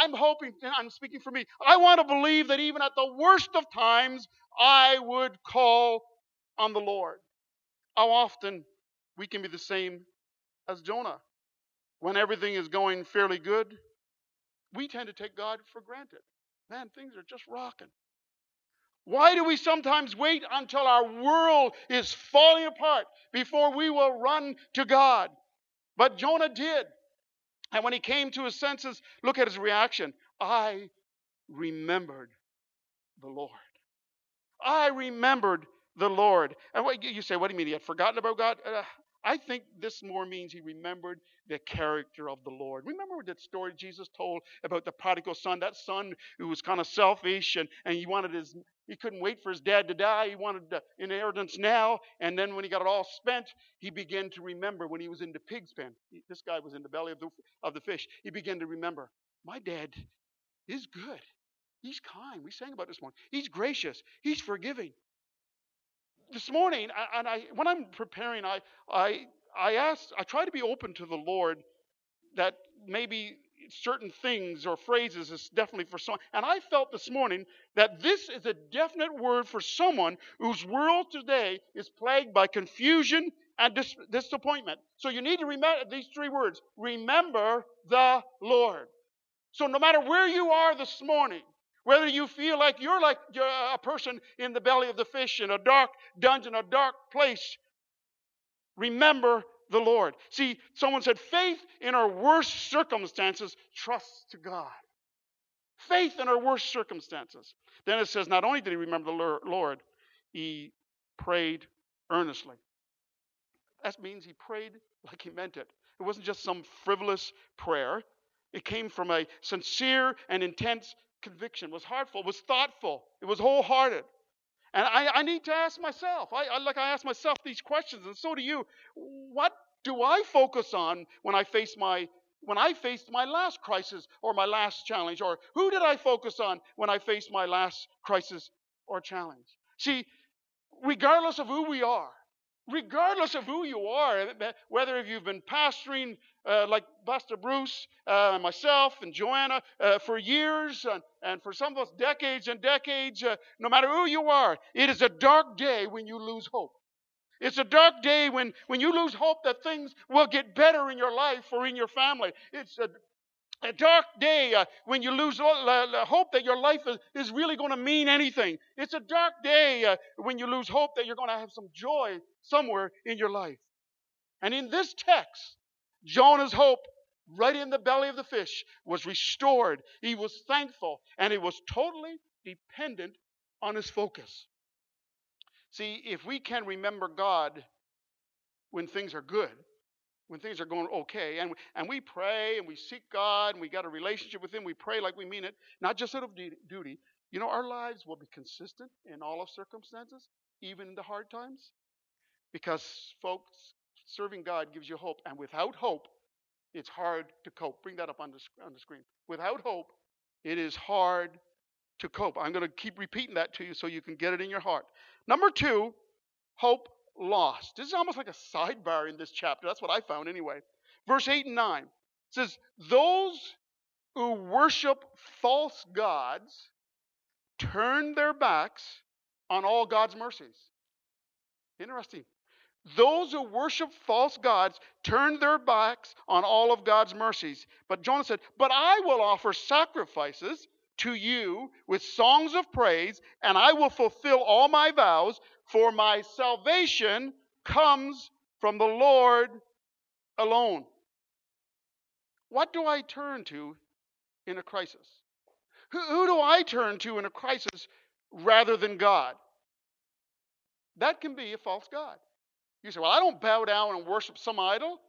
I'm 0.00 0.12
hoping, 0.12 0.52
I'm 0.76 0.90
speaking 0.90 1.20
for 1.20 1.30
me, 1.30 1.44
I 1.66 1.76
want 1.76 2.00
to 2.00 2.06
believe 2.06 2.48
that 2.48 2.60
even 2.60 2.82
at 2.82 2.92
the 2.96 3.14
worst 3.18 3.50
of 3.56 3.64
times, 3.72 4.28
I 4.58 4.98
would 5.00 5.32
call 5.44 6.02
on 6.58 6.72
the 6.72 6.80
Lord. 6.80 7.18
How 7.96 8.10
often 8.10 8.64
we 9.16 9.26
can 9.26 9.42
be 9.42 9.48
the 9.48 9.58
same 9.58 10.00
as 10.68 10.80
Jonah. 10.80 11.18
When 12.00 12.16
everything 12.16 12.54
is 12.54 12.68
going 12.68 13.04
fairly 13.04 13.38
good, 13.38 13.78
we 14.74 14.88
tend 14.88 15.06
to 15.08 15.12
take 15.12 15.36
God 15.36 15.60
for 15.72 15.80
granted. 15.80 16.20
Man, 16.70 16.88
things 16.94 17.14
are 17.16 17.24
just 17.28 17.44
rocking. 17.48 17.88
Why 19.04 19.34
do 19.34 19.44
we 19.44 19.56
sometimes 19.56 20.16
wait 20.16 20.44
until 20.50 20.80
our 20.80 21.04
world 21.04 21.72
is 21.90 22.12
falling 22.12 22.66
apart 22.66 23.04
before 23.32 23.74
we 23.76 23.90
will 23.90 24.18
run 24.18 24.56
to 24.74 24.84
God? 24.84 25.30
But 25.96 26.16
Jonah 26.18 26.48
did. 26.48 26.86
And 27.74 27.82
when 27.82 27.92
he 27.92 27.98
came 27.98 28.30
to 28.30 28.44
his 28.44 28.58
senses, 28.58 29.02
look 29.22 29.36
at 29.36 29.48
his 29.48 29.58
reaction. 29.58 30.14
I 30.40 30.88
remembered 31.48 32.30
the 33.20 33.28
Lord. 33.28 33.50
I 34.64 34.88
remembered 34.88 35.66
the 35.96 36.08
Lord. 36.08 36.54
And 36.72 36.84
what, 36.84 37.02
you 37.02 37.20
say, 37.20 37.36
what 37.36 37.48
do 37.48 37.54
you 37.54 37.58
mean? 37.58 37.66
He 37.66 37.72
had 37.72 37.82
forgotten 37.82 38.16
about 38.16 38.38
God? 38.38 38.58
Uh, 38.64 38.82
I 39.24 39.38
think 39.38 39.64
this 39.80 40.02
more 40.02 40.24
means 40.24 40.52
he 40.52 40.60
remembered 40.60 41.20
the 41.48 41.58
character 41.58 42.30
of 42.30 42.38
the 42.44 42.50
Lord. 42.50 42.84
Remember 42.86 43.16
that 43.26 43.40
story 43.40 43.72
Jesus 43.76 44.08
told 44.16 44.42
about 44.62 44.84
the 44.84 44.92
prodigal 44.92 45.34
son, 45.34 45.60
that 45.60 45.76
son 45.76 46.14
who 46.38 46.48
was 46.48 46.62
kind 46.62 46.80
of 46.80 46.86
selfish 46.86 47.56
and, 47.56 47.68
and 47.84 47.96
he 47.96 48.06
wanted 48.06 48.34
his 48.34 48.54
he 48.86 48.96
couldn't 48.96 49.20
wait 49.20 49.42
for 49.42 49.50
his 49.50 49.60
dad 49.60 49.88
to 49.88 49.94
die. 49.94 50.28
He 50.28 50.36
wanted 50.36 50.62
inheritance 50.98 51.56
now. 51.58 52.00
And 52.20 52.38
then 52.38 52.54
when 52.54 52.64
he 52.64 52.70
got 52.70 52.82
it 52.82 52.86
all 52.86 53.06
spent, 53.16 53.46
he 53.78 53.90
began 53.90 54.30
to 54.30 54.42
remember 54.42 54.86
when 54.86 55.00
he 55.00 55.08
was 55.08 55.22
in 55.22 55.32
the 55.32 55.38
pig's 55.38 55.72
pen. 55.72 55.92
This 56.28 56.42
guy 56.42 56.58
was 56.58 56.74
in 56.74 56.82
the 56.82 56.88
belly 56.88 57.12
of 57.12 57.20
the, 57.20 57.28
of 57.62 57.74
the 57.74 57.80
fish. 57.80 58.06
He 58.22 58.30
began 58.30 58.58
to 58.60 58.66
remember, 58.66 59.10
my 59.44 59.58
dad 59.58 59.94
is 60.68 60.86
good. 60.86 61.20
He's 61.80 62.00
kind. 62.00 62.42
We 62.44 62.50
sang 62.50 62.72
about 62.72 62.88
this 62.88 63.00
morning. 63.00 63.16
He's 63.30 63.48
gracious. 63.48 64.02
He's 64.22 64.40
forgiving. 64.40 64.92
This 66.32 66.50
morning, 66.50 66.88
and 67.14 67.28
I, 67.28 67.44
when 67.54 67.66
I'm 67.66 67.86
preparing, 67.92 68.44
I, 68.44 68.60
I, 68.90 69.26
I 69.58 69.74
asked, 69.74 70.12
I 70.18 70.24
try 70.24 70.44
to 70.44 70.50
be 70.50 70.62
open 70.62 70.94
to 70.94 71.06
the 71.06 71.16
Lord 71.16 71.58
that 72.36 72.54
maybe 72.86 73.36
certain 73.70 74.10
things 74.22 74.66
or 74.66 74.76
phrases 74.76 75.30
is 75.30 75.48
definitely 75.50 75.86
for 75.86 75.98
someone. 75.98 76.20
And 76.32 76.44
I 76.44 76.60
felt 76.60 76.92
this 76.92 77.10
morning 77.10 77.46
that 77.76 78.00
this 78.00 78.28
is 78.28 78.46
a 78.46 78.54
definite 78.54 79.14
word 79.14 79.48
for 79.48 79.60
someone 79.60 80.18
whose 80.38 80.64
world 80.64 81.06
today 81.12 81.60
is 81.74 81.88
plagued 81.88 82.34
by 82.34 82.46
confusion 82.46 83.30
and 83.58 83.74
dis- 83.74 83.96
disappointment. 84.10 84.80
So 84.96 85.08
you 85.08 85.22
need 85.22 85.40
to 85.40 85.46
remember 85.46 85.88
these 85.90 86.08
three 86.14 86.28
words 86.28 86.60
remember 86.76 87.64
the 87.88 88.22
Lord. 88.40 88.88
So 89.52 89.66
no 89.66 89.78
matter 89.78 90.00
where 90.00 90.26
you 90.28 90.50
are 90.50 90.76
this 90.76 91.00
morning, 91.02 91.42
whether 91.84 92.06
you 92.06 92.26
feel 92.26 92.58
like 92.58 92.80
you're 92.80 93.00
like 93.00 93.18
uh, 93.38 93.74
a 93.74 93.78
person 93.82 94.20
in 94.38 94.52
the 94.52 94.60
belly 94.60 94.88
of 94.88 94.96
the 94.96 95.04
fish 95.04 95.40
in 95.40 95.50
a 95.50 95.58
dark 95.58 95.90
dungeon, 96.18 96.54
a 96.54 96.62
dark 96.62 96.94
place, 97.12 97.56
remember 98.76 99.44
the 99.70 99.78
Lord. 99.78 100.14
See, 100.30 100.58
someone 100.74 101.02
said, 101.02 101.18
faith 101.18 101.58
in 101.80 101.94
our 101.94 102.08
worst 102.08 102.70
circumstances 102.70 103.56
trusts 103.74 104.24
to 104.30 104.36
God. 104.36 104.70
Faith 105.88 106.18
in 106.20 106.28
our 106.28 106.38
worst 106.38 106.70
circumstances. 106.70 107.54
Then 107.84 107.98
it 107.98 108.08
says, 108.08 108.28
not 108.28 108.44
only 108.44 108.60
did 108.60 108.70
he 108.70 108.76
remember 108.76 109.10
the 109.10 109.48
Lord, 109.48 109.80
he 110.32 110.72
prayed 111.18 111.66
earnestly. 112.10 112.56
That 113.82 114.00
means 114.02 114.24
he 114.24 114.32
prayed 114.32 114.72
like 115.06 115.20
he 115.22 115.30
meant 115.30 115.56
it. 115.56 115.68
It 116.00 116.02
wasn't 116.02 116.24
just 116.24 116.42
some 116.42 116.62
frivolous 116.84 117.32
prayer. 117.56 118.02
It 118.52 118.64
came 118.64 118.88
from 118.88 119.10
a 119.10 119.26
sincere 119.42 120.16
and 120.28 120.42
intense 120.42 120.94
conviction. 121.22 121.70
It 121.70 121.72
was 121.72 121.84
heartful, 121.84 122.20
it 122.20 122.26
was 122.26 122.40
thoughtful, 122.40 123.04
it 123.20 123.26
was 123.26 123.38
wholehearted. 123.38 124.04
And 124.74 124.84
I, 124.84 125.08
I 125.14 125.22
need 125.22 125.44
to 125.44 125.54
ask 125.54 125.80
myself, 125.80 126.32
I, 126.32 126.46
I, 126.52 126.58
like 126.58 126.76
I 126.76 126.90
ask 126.90 127.04
myself 127.04 127.38
these 127.44 127.60
questions, 127.60 128.04
and 128.06 128.16
so 128.16 128.34
do 128.34 128.42
you. 128.42 128.66
What 128.94 129.52
do 129.84 130.02
I 130.02 130.22
focus 130.32 130.74
on 130.74 131.06
when 131.22 131.36
I 131.36 131.44
face 131.44 131.76
my 131.78 132.08
when 132.40 132.58
I 132.58 132.74
faced 132.74 133.10
my 133.10 133.24
last 133.24 133.60
crisis 133.62 134.06
or 134.20 134.34
my 134.34 134.44
last 134.44 134.84
challenge? 134.84 135.22
Or 135.22 135.38
who 135.54 135.70
did 135.70 135.80
I 135.80 135.96
focus 135.96 136.40
on 136.40 136.60
when 136.76 136.90
I 136.90 136.98
faced 136.98 137.30
my 137.32 137.46
last 137.46 137.86
crisis 138.04 138.50
or 138.86 139.00
challenge? 139.00 139.46
See, 139.78 140.04
regardless 140.82 141.38
of 141.38 141.46
who 141.46 141.70
we 141.70 141.82
are, 141.82 142.10
regardless 142.70 143.34
of 143.34 143.44
who 143.44 143.64
you 143.64 143.80
are, 143.86 144.26
whether 144.68 145.02
you've 145.04 145.24
been 145.24 145.42
pastoring 145.42 146.16
uh, 146.46 146.66
like 146.68 146.84
Pastor 147.06 147.36
Bruce, 147.36 147.86
uh, 148.06 148.38
myself, 148.40 148.94
and 149.02 149.12
Joanna 149.12 149.62
uh, 149.80 149.98
for 149.98 150.18
years, 150.18 150.86
and, 150.90 151.02
and, 151.22 151.42
for 151.42 151.52
some 151.52 151.76
of 151.76 151.88
us 151.88 151.92
decades 151.98 152.48
and 152.48 152.60
decades, 152.60 153.22
uh, 153.22 153.36
no 153.58 153.68
matter 153.68 153.88
who 153.88 154.06
you 154.06 154.28
are, 154.28 154.58
it 154.74 154.90
is 154.90 155.02
a 155.02 155.08
dark 155.08 155.56
day 155.56 155.86
when 155.86 156.06
you 156.06 156.18
lose 156.18 156.46
hope. 156.52 156.72
It's 157.40 157.58
a 157.58 157.64
dark 157.64 158.02
day 158.02 158.30
when, 158.30 158.52
when 158.68 158.80
you 158.80 158.92
lose 158.92 159.14
hope 159.14 159.38
that 159.44 159.62
things 159.62 159.94
will 160.08 160.26
get 160.26 160.54
better 160.54 160.90
in 160.90 160.98
your 160.98 161.12
life 161.12 161.44
or 161.52 161.66
in 161.66 161.76
your 161.76 161.88
family. 161.88 162.32
It's 162.52 162.78
a, 162.78 162.88
a 163.64 163.72
dark 163.72 164.04
day 164.20 164.54
uh, 164.54 164.64
when 164.84 165.02
you 165.02 165.10
lose 165.10 165.40
uh, 165.40 166.04
hope 166.04 166.32
that 166.32 166.44
your 166.44 166.58
life 166.58 166.82
is, 166.86 166.98
is 167.14 167.30
really 167.32 167.56
going 167.56 167.70
to 167.70 167.76
mean 167.76 168.08
anything. 168.08 168.58
It's 168.76 168.94
a 168.94 169.00
dark 169.00 169.32
day 169.42 169.84
uh, 169.84 169.96
when 170.16 170.38
you 170.38 170.46
lose 170.46 170.68
hope 170.68 170.90
that 170.96 171.06
you're 171.06 171.16
going 171.16 171.30
to 171.30 171.38
have 171.38 171.50
some 171.50 171.68
joy 171.72 172.18
somewhere 172.42 172.92
in 173.06 173.16
your 173.18 173.30
life. 173.30 173.58
And 174.42 174.52
in 174.52 174.70
this 174.70 174.94
text, 174.94 175.56
Jonah's 176.04 176.52
hope, 176.52 176.80
right 177.26 177.56
in 177.56 177.70
the 177.70 177.78
belly 177.78 178.10
of 178.10 178.16
the 178.16 178.24
fish, 178.24 178.64
was 178.84 179.06
restored. 179.06 179.80
He 180.02 180.14
was 180.14 180.42
thankful, 180.46 181.00
and 181.18 181.32
he 181.32 181.38
was 181.38 181.60
totally 181.72 182.16
dependent 182.44 183.14
on 183.62 183.74
his 183.74 183.88
focus. 183.88 184.46
See, 185.70 186.02
if 186.04 186.26
we 186.26 186.38
can 186.38 186.66
remember 186.66 187.08
God 187.08 187.64
when 188.70 188.86
things 188.86 189.14
are 189.14 189.22
good, 189.22 189.50
when 190.28 190.40
things 190.40 190.60
are 190.60 190.64
going 190.64 190.88
okay, 190.92 191.38
and, 191.38 191.52
and 191.74 191.88
we 191.88 192.00
pray 192.00 192.58
and 192.58 192.66
we 192.66 192.76
seek 192.76 193.02
God 193.12 193.54
and 193.54 193.60
we 193.60 193.68
got 193.68 193.84
a 193.84 193.88
relationship 193.88 194.40
with 194.40 194.52
Him, 194.52 194.64
we 194.64 194.74
pray 194.74 195.00
like 195.00 195.16
we 195.16 195.24
mean 195.24 195.44
it, 195.44 195.54
not 195.80 195.96
just 195.96 196.14
out 196.14 196.22
of 196.22 196.30
duty, 196.34 196.98
you 197.34 197.40
know, 197.40 197.48
our 197.48 197.66
lives 197.66 198.06
will 198.06 198.16
be 198.16 198.28
consistent 198.32 198.90
in 199.12 199.20
all 199.20 199.42
of 199.42 199.50
circumstances, 199.50 200.28
even 200.62 200.88
in 200.88 200.94
the 200.94 201.02
hard 201.02 201.28
times. 201.30 201.72
Because, 202.52 203.14
folks, 203.20 203.50
serving 204.06 204.44
God 204.44 204.68
gives 204.72 204.88
you 204.88 204.96
hope. 204.96 205.20
And 205.26 205.36
without 205.36 205.74
hope, 205.74 206.06
it's 206.74 206.88
hard 206.88 207.26
to 207.42 207.50
cope. 207.50 207.82
Bring 207.82 207.96
that 207.96 208.08
up 208.08 208.20
on 208.20 208.30
the, 208.30 208.38
on 208.64 208.72
the 208.72 208.78
screen. 208.78 209.00
Without 209.26 209.60
hope, 209.62 209.92
it 210.44 210.58
is 210.58 210.76
hard 210.76 211.30
to 211.98 212.08
cope. 212.08 212.36
I'm 212.40 212.52
going 212.52 212.62
to 212.62 212.68
keep 212.76 213.00
repeating 213.00 213.34
that 213.34 213.52
to 213.54 213.64
you 213.64 213.74
so 213.74 213.88
you 213.88 214.00
can 214.00 214.14
get 214.14 214.32
it 214.32 214.40
in 214.40 214.48
your 214.48 214.60
heart. 214.60 214.86
Number 215.26 215.50
two, 215.50 215.92
hope 216.54 216.88
lost. 217.18 217.76
This 217.76 217.88
is 217.88 217.94
almost 217.94 218.16
like 218.16 218.28
a 218.28 218.32
sidebar 218.56 219.08
in 219.08 219.16
this 219.16 219.30
chapter. 219.30 219.66
That's 219.66 219.82
what 219.82 219.90
I 219.90 220.00
found 220.00 220.28
anyway. 220.28 220.60
Verse 221.06 221.28
8 221.28 221.46
and 221.46 221.54
9 221.54 221.84
says, 222.30 222.58
Those 222.90 223.54
who 224.14 224.34
worship 224.34 225.04
false 225.42 225.84
gods 225.92 226.70
turn 227.58 228.14
their 228.14 228.32
backs 228.32 228.82
on 229.50 229.64
all 229.64 229.86
God's 229.86 230.16
mercies. 230.16 230.56
Interesting. 231.80 232.24
Those 232.96 233.32
who 233.32 233.42
worship 233.42 233.92
false 234.06 234.36
gods 234.36 234.78
turn 235.02 235.38
their 235.38 235.58
backs 235.58 236.14
on 236.28 236.44
all 236.44 236.72
of 236.72 236.84
God's 236.84 237.14
mercies. 237.14 237.66
But 237.88 238.02
Jonah 238.02 238.24
said, 238.24 238.40
But 238.58 238.70
I 238.72 239.00
will 239.04 239.22
offer 239.22 239.52
sacrifices 239.52 240.68
to 240.98 241.14
you 241.14 241.70
with 241.86 242.02
songs 242.02 242.54
of 242.54 242.70
praise, 242.72 243.20
and 243.42 243.58
I 243.58 243.72
will 243.72 243.90
fulfill 243.90 244.38
all 244.38 244.68
my 244.68 244.90
vows, 244.92 245.40
for 245.66 245.92
my 245.92 246.22
salvation 246.36 247.32
comes 247.64 248.30
from 248.60 248.78
the 248.78 248.84
Lord 248.84 249.50
alone. 250.38 250.84
What 252.48 252.72
do 252.72 252.86
I 252.86 253.00
turn 253.00 253.44
to 253.44 253.76
in 254.46 254.58
a 254.58 254.62
crisis? 254.62 255.06
Who, 255.90 256.00
who 256.00 256.26
do 256.26 256.40
I 256.40 256.62
turn 256.62 256.98
to 257.00 257.18
in 257.18 257.24
a 257.24 257.30
crisis 257.30 257.88
rather 258.30 258.76
than 258.76 258.96
God? 258.96 259.34
That 260.98 261.20
can 261.20 261.34
be 261.34 261.52
a 261.52 261.58
false 261.58 261.88
God. 261.90 262.16
You 262.82 262.90
say, 262.90 263.00
Well, 263.00 263.10
I 263.10 263.18
don't 263.18 263.40
bow 263.40 263.64
down 263.64 263.96
and 263.96 264.06
worship 264.06 264.38
some 264.38 264.60
idol. 264.60 265.00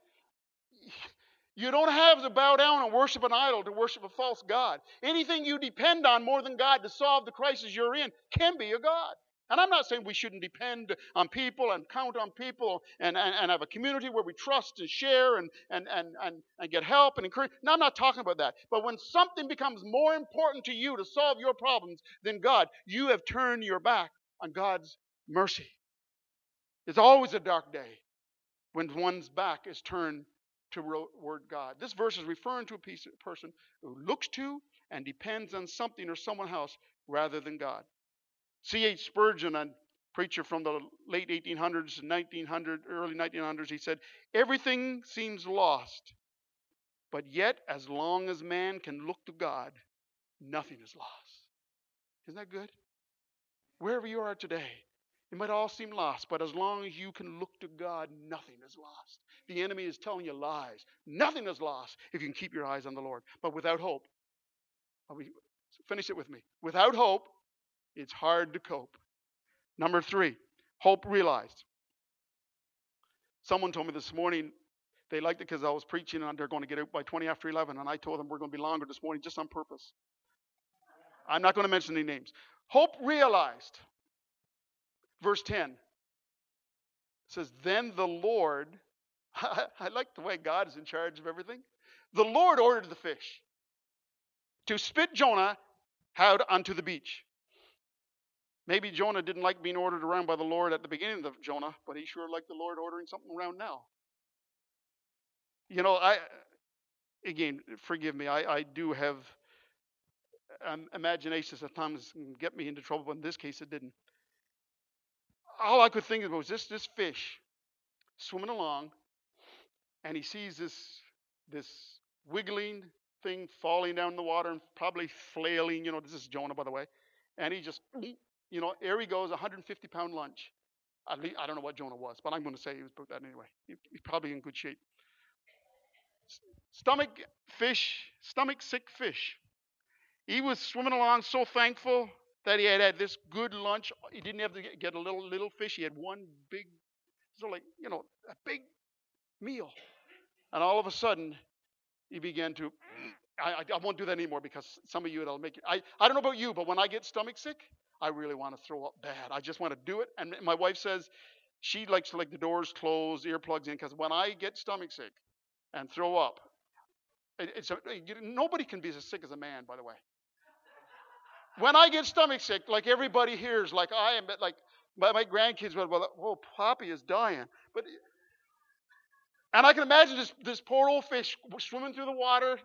You 1.55 1.71
don't 1.71 1.91
have 1.91 2.21
to 2.21 2.29
bow 2.29 2.57
down 2.57 2.83
and 2.83 2.93
worship 2.93 3.23
an 3.23 3.31
idol 3.31 3.63
to 3.63 3.71
worship 3.71 4.03
a 4.03 4.09
false 4.09 4.43
God. 4.47 4.79
Anything 5.01 5.45
you 5.45 5.57
depend 5.57 6.05
on 6.05 6.23
more 6.23 6.41
than 6.41 6.57
God 6.57 6.83
to 6.83 6.89
solve 6.89 7.25
the 7.25 7.31
crisis 7.31 7.73
you're 7.73 7.95
in 7.95 8.11
can 8.37 8.57
be 8.57 8.71
a 8.71 8.79
God. 8.79 9.15
And 9.49 9.61
I'm 9.61 9.69
not 9.69 9.85
saying 9.85 10.03
we 10.03 10.13
shouldn't 10.13 10.41
depend 10.41 10.95
on 11.15 11.27
people 11.27 11.71
and 11.71 11.87
count 11.87 12.17
on 12.17 12.31
people 12.31 12.81
and, 12.99 13.15
and, 13.15 13.35
and 13.39 13.51
have 13.51 13.61
a 13.61 13.67
community 13.67 14.09
where 14.09 14.23
we 14.23 14.33
trust 14.33 14.79
and 14.79 14.89
share 14.89 15.37
and, 15.37 15.49
and, 15.69 15.87
and, 15.87 16.07
and, 16.23 16.37
and 16.59 16.71
get 16.71 16.83
help 16.83 17.17
and 17.17 17.25
encourage. 17.25 17.51
No, 17.61 17.73
I'm 17.73 17.79
not 17.79 17.95
talking 17.95 18.21
about 18.21 18.39
that. 18.39 18.55
But 18.71 18.83
when 18.83 18.97
something 18.97 19.47
becomes 19.47 19.81
more 19.83 20.15
important 20.15 20.65
to 20.65 20.73
you 20.73 20.97
to 20.97 21.05
solve 21.05 21.39
your 21.39 21.53
problems 21.53 22.01
than 22.23 22.41
God, 22.41 22.67
you 22.87 23.09
have 23.09 23.21
turned 23.23 23.63
your 23.63 23.79
back 23.79 24.09
on 24.41 24.51
God's 24.51 24.97
mercy. 25.29 25.67
It's 26.87 26.97
always 26.97 27.33
a 27.35 27.39
dark 27.39 27.71
day 27.71 27.99
when 28.73 28.93
one's 28.95 29.29
back 29.29 29.67
is 29.67 29.81
turned 29.81 30.25
toward 30.75 31.41
God. 31.49 31.75
This 31.79 31.93
verse 31.93 32.17
is 32.17 32.23
referring 32.23 32.65
to 32.67 32.75
a 32.75 33.23
person 33.23 33.53
who 33.81 33.95
looks 34.05 34.27
to 34.29 34.61
and 34.91 35.05
depends 35.05 35.53
on 35.53 35.67
something 35.67 36.09
or 36.09 36.15
someone 36.15 36.49
else 36.49 36.77
rather 37.07 37.39
than 37.39 37.57
God. 37.57 37.83
C.H. 38.63 39.05
Spurgeon, 39.05 39.55
a 39.55 39.67
preacher 40.13 40.43
from 40.43 40.63
the 40.63 40.79
late 41.07 41.29
1800s, 41.29 42.03
1900, 42.03 42.81
early 42.89 43.15
1900s, 43.15 43.69
he 43.69 43.77
said, 43.77 43.99
Everything 44.33 45.03
seems 45.05 45.45
lost, 45.45 46.13
but 47.11 47.25
yet, 47.31 47.59
as 47.69 47.87
long 47.87 48.27
as 48.29 48.43
man 48.43 48.79
can 48.79 49.05
look 49.05 49.23
to 49.27 49.31
God, 49.31 49.71
nothing 50.41 50.77
is 50.83 50.95
lost. 50.95 51.47
Isn't 52.27 52.37
that 52.37 52.49
good? 52.49 52.71
Wherever 53.79 54.07
you 54.07 54.19
are 54.21 54.35
today, 54.35 54.71
it 55.31 55.37
might 55.37 55.49
all 55.49 55.67
seem 55.67 55.91
lost, 55.91 56.27
but 56.29 56.41
as 56.41 56.53
long 56.53 56.85
as 56.85 56.97
you 56.97 57.11
can 57.11 57.39
look 57.39 57.59
to 57.59 57.67
God, 57.67 58.09
nothing 58.29 58.55
is 58.65 58.77
lost. 58.77 59.19
The 59.47 59.61
enemy 59.61 59.83
is 59.83 59.97
telling 59.97 60.25
you 60.25 60.33
lies. 60.33 60.85
Nothing 61.05 61.47
is 61.47 61.59
lost 61.59 61.97
if 62.13 62.21
you 62.21 62.27
can 62.27 62.33
keep 62.33 62.53
your 62.53 62.65
eyes 62.65 62.85
on 62.85 62.93
the 62.93 63.01
Lord. 63.01 63.23
But 63.41 63.53
without 63.53 63.79
hope, 63.79 64.07
finish 65.87 66.09
it 66.09 66.17
with 66.17 66.29
me. 66.29 66.39
Without 66.61 66.95
hope, 66.95 67.27
it's 67.95 68.13
hard 68.13 68.53
to 68.53 68.59
cope. 68.59 68.97
Number 69.77 70.01
three, 70.01 70.35
hope 70.77 71.05
realized. 71.07 71.63
Someone 73.41 73.71
told 73.71 73.87
me 73.87 73.93
this 73.93 74.13
morning 74.13 74.51
they 75.09 75.19
liked 75.19 75.41
it 75.41 75.47
because 75.47 75.63
I 75.63 75.69
was 75.69 75.85
preaching 75.85 76.23
and 76.23 76.37
they're 76.37 76.47
going 76.47 76.63
to 76.63 76.67
get 76.67 76.79
out 76.79 76.91
by 76.91 77.03
20 77.03 77.27
after 77.27 77.49
11. 77.49 77.77
And 77.77 77.87
I 77.87 77.97
told 77.97 78.19
them 78.19 78.27
we're 78.27 78.39
going 78.39 78.51
to 78.51 78.57
be 78.57 78.61
longer 78.61 78.85
this 78.85 79.03
morning 79.03 79.21
just 79.21 79.37
on 79.37 79.47
purpose. 79.47 79.93
I'm 81.27 81.41
not 81.41 81.55
going 81.55 81.65
to 81.65 81.69
mention 81.69 81.95
any 81.95 82.05
names. 82.05 82.33
Hope 82.67 82.95
realized. 83.03 83.79
Verse 85.25 85.41
10 85.41 85.71
says, 87.27 87.51
Then 87.63 87.93
the 87.95 88.07
Lord, 88.07 88.67
I 89.35 89.87
like 89.91 90.13
the 90.13 90.21
way 90.21 90.37
God 90.37 90.67
is 90.67 90.77
in 90.77 90.85
charge 90.85 91.17
of 91.17 91.25
everything. 91.25 91.61
The 92.13 92.23
Lord 92.23 92.59
ordered 92.59 92.91
the 92.91 92.95
fish 92.95 93.41
to 94.67 94.77
spit 94.77 95.15
Jonah 95.15 95.57
out 96.19 96.41
onto 96.47 96.75
the 96.75 96.83
beach. 96.83 97.23
Maybe 98.67 98.91
Jonah 98.91 99.23
didn't 99.23 99.41
like 99.41 99.63
being 99.63 99.75
ordered 99.75 100.03
around 100.03 100.27
by 100.27 100.35
the 100.35 100.43
Lord 100.43 100.73
at 100.73 100.83
the 100.83 100.87
beginning 100.87 101.25
of 101.25 101.41
Jonah, 101.41 101.75
but 101.87 101.97
he 101.97 102.05
sure 102.05 102.29
liked 102.29 102.47
the 102.47 102.53
Lord 102.53 102.77
ordering 102.77 103.07
something 103.07 103.31
around 103.35 103.57
now. 103.57 103.81
You 105.69 105.81
know, 105.81 105.95
I 105.95 106.17
again, 107.25 107.61
forgive 107.79 108.15
me, 108.15 108.27
I, 108.27 108.57
I 108.57 108.61
do 108.61 108.93
have 108.93 109.17
um, 110.67 110.85
imaginations 110.93 111.63
at 111.63 111.73
times 111.73 112.13
get 112.39 112.55
me 112.55 112.67
into 112.67 112.81
trouble, 112.81 113.05
but 113.07 113.15
in 113.15 113.21
this 113.21 113.37
case 113.37 113.61
it 113.61 113.71
didn't. 113.71 113.91
All 115.59 115.81
I 115.81 115.89
could 115.89 116.03
think 116.03 116.23
of 116.23 116.31
was 116.31 116.47
this 116.47 116.65
this 116.65 116.87
fish 116.95 117.39
swimming 118.17 118.49
along, 118.49 118.91
and 120.03 120.15
he 120.15 120.23
sees 120.23 120.57
this 120.57 120.73
this 121.51 121.67
wiggling 122.29 122.83
thing 123.23 123.47
falling 123.61 123.95
down 123.95 124.15
the 124.15 124.23
water 124.23 124.49
and 124.49 124.61
probably 124.75 125.07
flailing. 125.33 125.85
You 125.85 125.91
know, 125.91 125.99
this 125.99 126.13
is 126.13 126.27
Jonah, 126.27 126.53
by 126.53 126.63
the 126.63 126.71
way, 126.71 126.85
and 127.37 127.53
he 127.53 127.61
just 127.61 127.81
mm-hmm. 127.95 128.11
you 128.49 128.61
know, 128.61 128.73
here 128.81 128.99
he 128.99 129.05
goes, 129.05 129.29
150 129.29 129.87
pound 129.87 130.13
lunch. 130.13 130.51
I 131.07 131.45
don't 131.45 131.55
know 131.55 131.61
what 131.61 131.75
Jonah 131.75 131.95
was, 131.95 132.17
but 132.23 132.33
I'm 132.33 132.41
going 132.41 132.55
to 132.55 132.61
say 132.61 132.75
he 132.75 132.81
was 132.81 132.91
about 132.97 133.09
that 133.09 133.23
anyway. 133.23 133.45
He's 133.67 134.01
probably 134.03 134.31
in 134.31 134.39
good 134.39 134.57
shape. 134.57 134.79
Stomach 136.71 137.11
fish, 137.47 138.07
stomach 138.21 138.61
sick 138.61 138.89
fish. 138.89 139.37
He 140.25 140.41
was 140.41 140.57
swimming 140.57 140.93
along 140.93 141.21
so 141.21 141.45
thankful 141.45 142.09
that 142.45 142.59
he 142.59 142.65
had 142.65 142.81
had 142.81 142.97
this 142.97 143.17
good 143.29 143.53
lunch. 143.53 143.91
He 144.11 144.21
didn't 144.21 144.41
have 144.41 144.53
to 144.53 144.61
get 144.79 144.95
a 144.95 144.99
little 144.99 145.27
little 145.27 145.49
fish. 145.49 145.75
He 145.75 145.83
had 145.83 145.95
one 145.95 146.25
big, 146.49 146.67
so 147.37 147.47
like 147.47 147.63
you 147.79 147.89
know, 147.89 148.05
a 148.29 148.35
big 148.45 148.61
meal. 149.41 149.69
And 150.53 150.63
all 150.63 150.79
of 150.79 150.87
a 150.87 150.91
sudden, 150.91 151.35
he 152.09 152.19
began 152.19 152.53
to. 152.55 152.71
I, 153.37 153.63
I 153.73 153.77
won't 153.83 153.97
do 153.97 154.05
that 154.05 154.13
anymore 154.13 154.39
because 154.39 154.79
some 154.87 155.05
of 155.05 155.11
you 155.11 155.21
it'll 155.21 155.39
make. 155.39 155.59
I, 155.67 155.81
I 155.99 156.07
don't 156.07 156.15
know 156.15 156.21
about 156.21 156.37
you, 156.37 156.53
but 156.53 156.67
when 156.67 156.79
I 156.79 156.87
get 156.87 157.03
stomach 157.03 157.37
sick, 157.37 157.57
I 158.01 158.07
really 158.07 158.35
want 158.35 158.55
to 158.55 158.61
throw 158.63 158.85
up 158.85 158.93
bad. 159.01 159.31
I 159.31 159.41
just 159.41 159.59
want 159.59 159.73
to 159.73 159.79
do 159.85 160.01
it. 160.01 160.09
And 160.17 160.35
my 160.41 160.55
wife 160.55 160.77
says 160.77 161.09
she 161.59 161.85
likes 161.85 162.11
to 162.11 162.17
like 162.17 162.31
the 162.31 162.37
doors 162.37 162.73
closed, 162.77 163.25
earplugs 163.25 163.67
in, 163.67 163.73
because 163.73 163.93
when 163.93 164.11
I 164.11 164.35
get 164.39 164.57
stomach 164.57 164.91
sick 164.91 165.11
and 165.73 165.89
throw 165.91 166.15
up, 166.15 166.39
it's 167.39 167.71
a, 167.71 167.77
nobody 168.21 168.63
can 168.63 168.79
be 168.79 168.89
as 168.89 169.03
sick 169.03 169.21
as 169.25 169.31
a 169.31 169.37
man, 169.37 169.63
by 169.67 169.75
the 169.75 169.83
way. 169.83 169.95
When 171.59 171.75
I 171.75 171.89
get 171.89 172.05
stomach 172.05 172.41
sick, 172.41 172.63
like 172.67 172.87
everybody 172.87 173.35
hears, 173.35 173.71
like 173.71 173.91
I 173.93 174.13
am, 174.13 174.25
like 174.41 174.55
my, 174.97 175.11
my 175.11 175.23
grandkids 175.23 175.75
went, 175.75 175.89
well, 175.89 176.09
oh, 176.19 176.39
Poppy 176.57 176.89
is 176.89 177.01
dying. 177.01 177.45
But 177.73 177.85
and 179.53 179.65
I 179.65 179.73
can 179.73 179.83
imagine 179.83 180.17
this 180.17 180.33
this 180.43 180.61
poor 180.61 180.89
old 180.89 181.05
fish 181.05 181.37
swimming 181.59 181.93
through 181.93 182.05
the 182.05 182.11
water, 182.11 182.57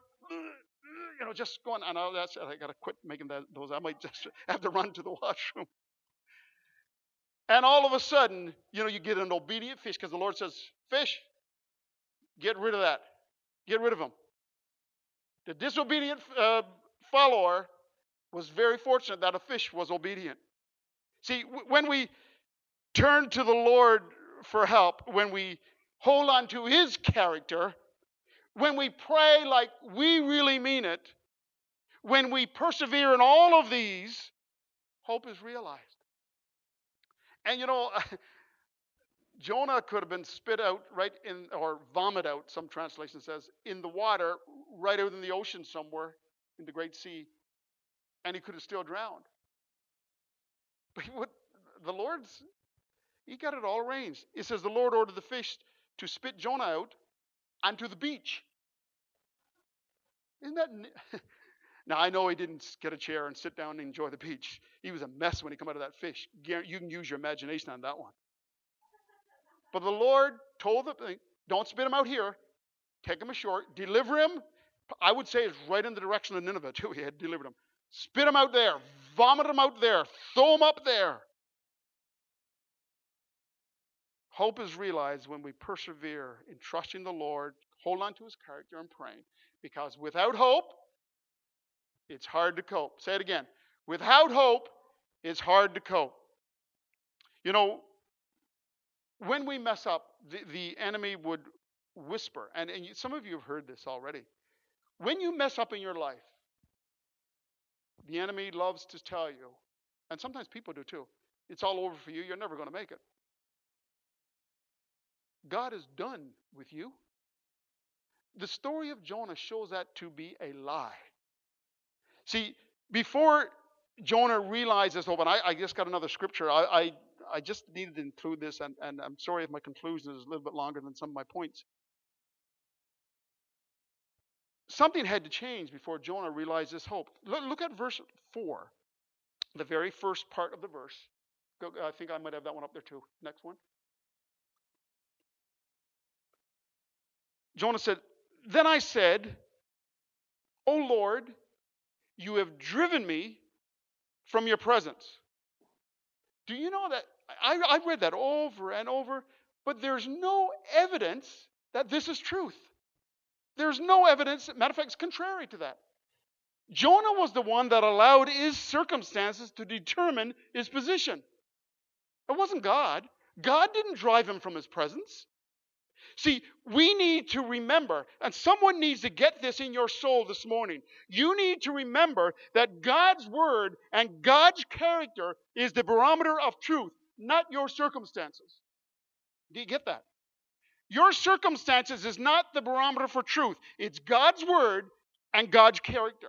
you 1.20 1.26
know, 1.26 1.32
just 1.32 1.60
going, 1.64 1.82
I 1.84 1.92
know 1.92 2.12
that's, 2.14 2.36
I 2.36 2.56
got 2.56 2.68
to 2.68 2.74
quit 2.80 2.96
making 3.04 3.28
that, 3.28 3.42
those. 3.54 3.70
I 3.72 3.78
might 3.78 4.00
just 4.00 4.26
have 4.48 4.62
to 4.62 4.70
run 4.70 4.92
to 4.92 5.02
the 5.02 5.10
washroom. 5.10 5.66
And 7.48 7.64
all 7.64 7.84
of 7.84 7.92
a 7.92 8.00
sudden, 8.00 8.54
you 8.72 8.82
know, 8.82 8.88
you 8.88 9.00
get 9.00 9.18
an 9.18 9.32
obedient 9.32 9.80
fish 9.80 9.96
because 9.96 10.10
the 10.10 10.16
Lord 10.16 10.36
says, 10.36 10.54
Fish, 10.88 11.20
get 12.40 12.58
rid 12.58 12.74
of 12.74 12.80
that. 12.80 13.00
Get 13.66 13.80
rid 13.80 13.92
of 13.92 13.98
him. 13.98 14.12
The 15.46 15.54
disobedient 15.54 16.20
uh, 16.38 16.62
follower 17.10 17.66
was 18.32 18.48
very 18.48 18.78
fortunate 18.78 19.20
that 19.20 19.34
a 19.34 19.38
fish 19.38 19.72
was 19.72 19.90
obedient. 19.90 20.38
See, 21.22 21.42
when 21.68 21.88
we 21.88 22.08
turn 22.94 23.28
to 23.30 23.44
the 23.44 23.52
Lord 23.52 24.02
for 24.44 24.66
help, 24.66 25.02
when 25.12 25.30
we 25.30 25.58
hold 25.98 26.30
on 26.30 26.46
to 26.48 26.66
his 26.66 26.96
character, 26.96 27.74
when 28.54 28.76
we 28.76 28.90
pray 28.90 29.44
like 29.46 29.70
we 29.94 30.20
really 30.20 30.58
mean 30.58 30.84
it, 30.84 31.00
when 32.02 32.30
we 32.30 32.46
persevere 32.46 33.14
in 33.14 33.20
all 33.20 33.60
of 33.60 33.68
these, 33.68 34.30
hope 35.02 35.26
is 35.28 35.42
realized. 35.42 35.80
And 37.44 37.60
you 37.60 37.66
know, 37.66 37.90
Jonah 39.38 39.82
could 39.82 40.02
have 40.02 40.08
been 40.08 40.24
spit 40.24 40.60
out 40.60 40.82
right 40.94 41.12
in, 41.24 41.46
or 41.56 41.78
vomit 41.94 42.26
out, 42.26 42.50
some 42.50 42.68
translation 42.68 43.20
says, 43.20 43.48
in 43.64 43.80
the 43.80 43.88
water, 43.88 44.34
right 44.76 45.00
out 45.00 45.12
in 45.12 45.20
the 45.20 45.30
ocean 45.30 45.64
somewhere, 45.64 46.14
in 46.58 46.66
the 46.66 46.72
Great 46.72 46.94
Sea, 46.94 47.26
and 48.24 48.34
he 48.34 48.40
could 48.40 48.54
have 48.54 48.62
still 48.62 48.82
drowned. 48.82 49.24
But 50.94 51.04
what 51.14 51.30
the 51.84 51.92
Lord's, 51.92 52.42
he 53.26 53.36
got 53.36 53.54
it 53.54 53.64
all 53.64 53.78
arranged. 53.78 54.24
It 54.34 54.44
says 54.44 54.62
the 54.62 54.68
Lord 54.68 54.94
ordered 54.94 55.14
the 55.14 55.22
fish 55.22 55.56
to 55.98 56.08
spit 56.08 56.36
Jonah 56.36 56.64
out 56.64 56.94
onto 57.62 57.88
the 57.88 57.96
beach. 57.96 58.42
Isn't 60.42 60.54
that? 60.54 60.70
now 61.86 61.98
I 61.98 62.10
know 62.10 62.28
he 62.28 62.34
didn't 62.34 62.64
get 62.80 62.92
a 62.92 62.96
chair 62.96 63.26
and 63.26 63.36
sit 63.36 63.56
down 63.56 63.72
and 63.72 63.80
enjoy 63.80 64.10
the 64.10 64.16
beach. 64.16 64.60
He 64.82 64.90
was 64.90 65.02
a 65.02 65.08
mess 65.08 65.42
when 65.42 65.52
he 65.52 65.56
came 65.56 65.68
out 65.68 65.76
of 65.76 65.82
that 65.82 65.94
fish. 65.94 66.28
You 66.44 66.78
can 66.78 66.90
use 66.90 67.08
your 67.08 67.18
imagination 67.18 67.70
on 67.70 67.82
that 67.82 67.98
one. 67.98 68.12
But 69.72 69.82
the 69.82 69.90
Lord 69.90 70.34
told 70.58 70.86
the 70.86 71.16
don't 71.48 71.66
spit 71.66 71.86
him 71.86 71.94
out 71.94 72.06
here. 72.06 72.36
take 73.04 73.20
him 73.20 73.30
ashore, 73.30 73.62
deliver 73.74 74.18
him. 74.18 74.30
I 75.00 75.12
would 75.12 75.28
say 75.28 75.40
it's 75.44 75.56
right 75.68 75.84
in 75.84 75.94
the 75.94 76.00
direction 76.00 76.36
of 76.36 76.42
Nineveh, 76.44 76.72
too. 76.72 76.92
He 76.94 77.02
had 77.02 77.18
delivered 77.18 77.46
him. 77.46 77.54
Spit 77.90 78.24
them 78.24 78.36
out 78.36 78.52
there, 78.52 78.74
vomit 79.16 79.46
them 79.46 79.58
out 79.58 79.80
there, 79.80 80.04
throw 80.34 80.52
them 80.52 80.62
up 80.62 80.84
there. 80.84 81.18
Hope 84.28 84.60
is 84.60 84.76
realized 84.76 85.26
when 85.26 85.42
we 85.42 85.52
persevere 85.52 86.38
in 86.50 86.56
trusting 86.60 87.04
the 87.04 87.12
Lord, 87.12 87.54
hold 87.82 88.00
on 88.00 88.14
to 88.14 88.24
his 88.24 88.36
character, 88.46 88.78
and 88.78 88.88
praying. 88.88 89.20
Because 89.62 89.98
without 89.98 90.34
hope, 90.34 90.72
it's 92.08 92.24
hard 92.24 92.56
to 92.56 92.62
cope. 92.62 93.02
Say 93.02 93.16
it 93.16 93.20
again. 93.20 93.46
Without 93.86 94.32
hope, 94.32 94.68
it's 95.22 95.40
hard 95.40 95.74
to 95.74 95.80
cope. 95.80 96.14
You 97.44 97.52
know, 97.52 97.80
when 99.18 99.46
we 99.46 99.58
mess 99.58 99.86
up, 99.86 100.06
the, 100.30 100.38
the 100.52 100.78
enemy 100.78 101.16
would 101.16 101.40
whisper, 101.94 102.50
and, 102.54 102.70
and 102.70 102.86
some 102.94 103.12
of 103.12 103.26
you 103.26 103.34
have 103.34 103.42
heard 103.42 103.66
this 103.66 103.84
already. 103.86 104.22
When 104.98 105.20
you 105.20 105.36
mess 105.36 105.58
up 105.58 105.72
in 105.72 105.80
your 105.80 105.94
life, 105.94 106.18
the 108.08 108.18
enemy 108.18 108.50
loves 108.50 108.86
to 108.86 109.02
tell 109.02 109.30
you, 109.30 109.48
and 110.10 110.20
sometimes 110.20 110.48
people 110.48 110.72
do 110.72 110.84
too, 110.84 111.06
it's 111.48 111.62
all 111.62 111.80
over 111.80 111.94
for 111.94 112.10
you, 112.10 112.22
you're 112.22 112.36
never 112.36 112.56
going 112.56 112.68
to 112.68 112.72
make 112.72 112.90
it. 112.90 112.98
God 115.48 115.72
is 115.72 115.86
done 115.96 116.28
with 116.54 116.72
you. 116.72 116.92
The 118.36 118.46
story 118.46 118.90
of 118.90 119.02
Jonah 119.02 119.34
shows 119.34 119.70
that 119.70 119.94
to 119.96 120.10
be 120.10 120.36
a 120.40 120.52
lie. 120.52 120.92
See, 122.24 122.54
before 122.92 123.48
Jonah 124.02 124.38
realized 124.38 124.96
oh, 125.08 125.16
but 125.16 125.26
I, 125.26 125.38
I 125.44 125.54
just 125.54 125.74
got 125.74 125.86
another 125.86 126.08
scripture. 126.08 126.50
I, 126.50 126.64
I, 126.64 126.92
I, 127.34 127.40
just 127.40 127.64
needed 127.74 127.96
to 127.96 128.00
include 128.00 128.40
this, 128.40 128.60
and, 128.60 128.74
and 128.82 129.00
I'm 129.00 129.18
sorry 129.18 129.44
if 129.44 129.50
my 129.50 129.60
conclusion 129.60 130.12
is 130.14 130.24
a 130.24 130.28
little 130.28 130.44
bit 130.44 130.54
longer 130.54 130.80
than 130.80 130.94
some 130.94 131.10
of 131.10 131.14
my 131.14 131.24
points. 131.24 131.64
Something 134.80 135.04
had 135.04 135.24
to 135.24 135.28
change 135.28 135.70
before 135.70 135.98
Jonah 135.98 136.30
realized 136.30 136.72
this 136.72 136.86
hope. 136.86 137.10
Look, 137.26 137.44
look 137.44 137.60
at 137.60 137.76
verse 137.76 138.00
4, 138.32 138.66
the 139.54 139.64
very 139.64 139.90
first 139.90 140.30
part 140.30 140.54
of 140.54 140.62
the 140.62 140.68
verse. 140.68 140.96
Go, 141.60 141.70
I 141.84 141.90
think 141.90 142.10
I 142.10 142.16
might 142.16 142.32
have 142.32 142.44
that 142.44 142.54
one 142.54 142.64
up 142.64 142.72
there 142.72 142.80
too. 142.80 143.02
Next 143.22 143.44
one. 143.44 143.56
Jonah 147.58 147.78
said, 147.78 147.98
Then 148.48 148.66
I 148.66 148.78
said, 148.78 149.36
O 150.66 150.76
Lord, 150.76 151.24
you 152.16 152.36
have 152.36 152.58
driven 152.58 153.06
me 153.06 153.36
from 154.28 154.46
your 154.46 154.56
presence. 154.56 155.04
Do 156.46 156.54
you 156.54 156.70
know 156.70 156.88
that? 156.88 157.04
I, 157.42 157.60
I 157.68 157.86
read 157.86 158.00
that 158.00 158.14
over 158.14 158.72
and 158.72 158.88
over, 158.88 159.24
but 159.66 159.82
there's 159.82 160.08
no 160.08 160.52
evidence 160.74 161.28
that 161.74 161.90
this 161.90 162.08
is 162.08 162.18
truth. 162.18 162.56
There's 163.60 163.78
no 163.78 164.06
evidence, 164.06 164.48
matter 164.56 164.70
of 164.70 164.76
fact, 164.76 164.86
it's 164.86 164.96
contrary 164.96 165.46
to 165.48 165.58
that. 165.58 165.76
Jonah 166.72 167.20
was 167.20 167.34
the 167.34 167.42
one 167.42 167.68
that 167.68 167.84
allowed 167.84 168.30
his 168.30 168.56
circumstances 168.56 169.50
to 169.56 169.66
determine 169.66 170.32
his 170.54 170.70
position. 170.70 171.22
It 172.30 172.38
wasn't 172.38 172.62
God. 172.62 173.06
God 173.38 173.68
didn't 173.74 173.98
drive 173.98 174.26
him 174.26 174.40
from 174.40 174.54
his 174.54 174.66
presence. 174.66 175.26
See, 176.16 176.42
we 176.72 176.94
need 176.94 177.28
to 177.32 177.42
remember, 177.42 178.06
and 178.22 178.34
someone 178.34 178.80
needs 178.80 179.02
to 179.02 179.10
get 179.10 179.42
this 179.42 179.60
in 179.60 179.74
your 179.74 179.88
soul 179.88 180.24
this 180.24 180.46
morning. 180.46 180.80
You 181.10 181.36
need 181.36 181.60
to 181.62 181.72
remember 181.72 182.32
that 182.54 182.80
God's 182.80 183.26
word 183.28 183.76
and 183.92 184.22
God's 184.22 184.64
character 184.70 185.34
is 185.54 185.74
the 185.74 185.84
barometer 185.84 186.40
of 186.40 186.58
truth, 186.60 186.92
not 187.18 187.44
your 187.50 187.68
circumstances. 187.68 188.60
Do 189.52 189.60
you 189.60 189.66
get 189.66 189.84
that? 189.84 190.04
Your 190.90 191.12
circumstances 191.12 192.04
is 192.04 192.18
not 192.18 192.46
the 192.52 192.60
barometer 192.60 193.08
for 193.08 193.22
truth. 193.22 193.56
It's 193.78 194.00
God's 194.00 194.44
word 194.44 194.86
and 195.32 195.50
God's 195.50 195.80
character. 195.80 196.28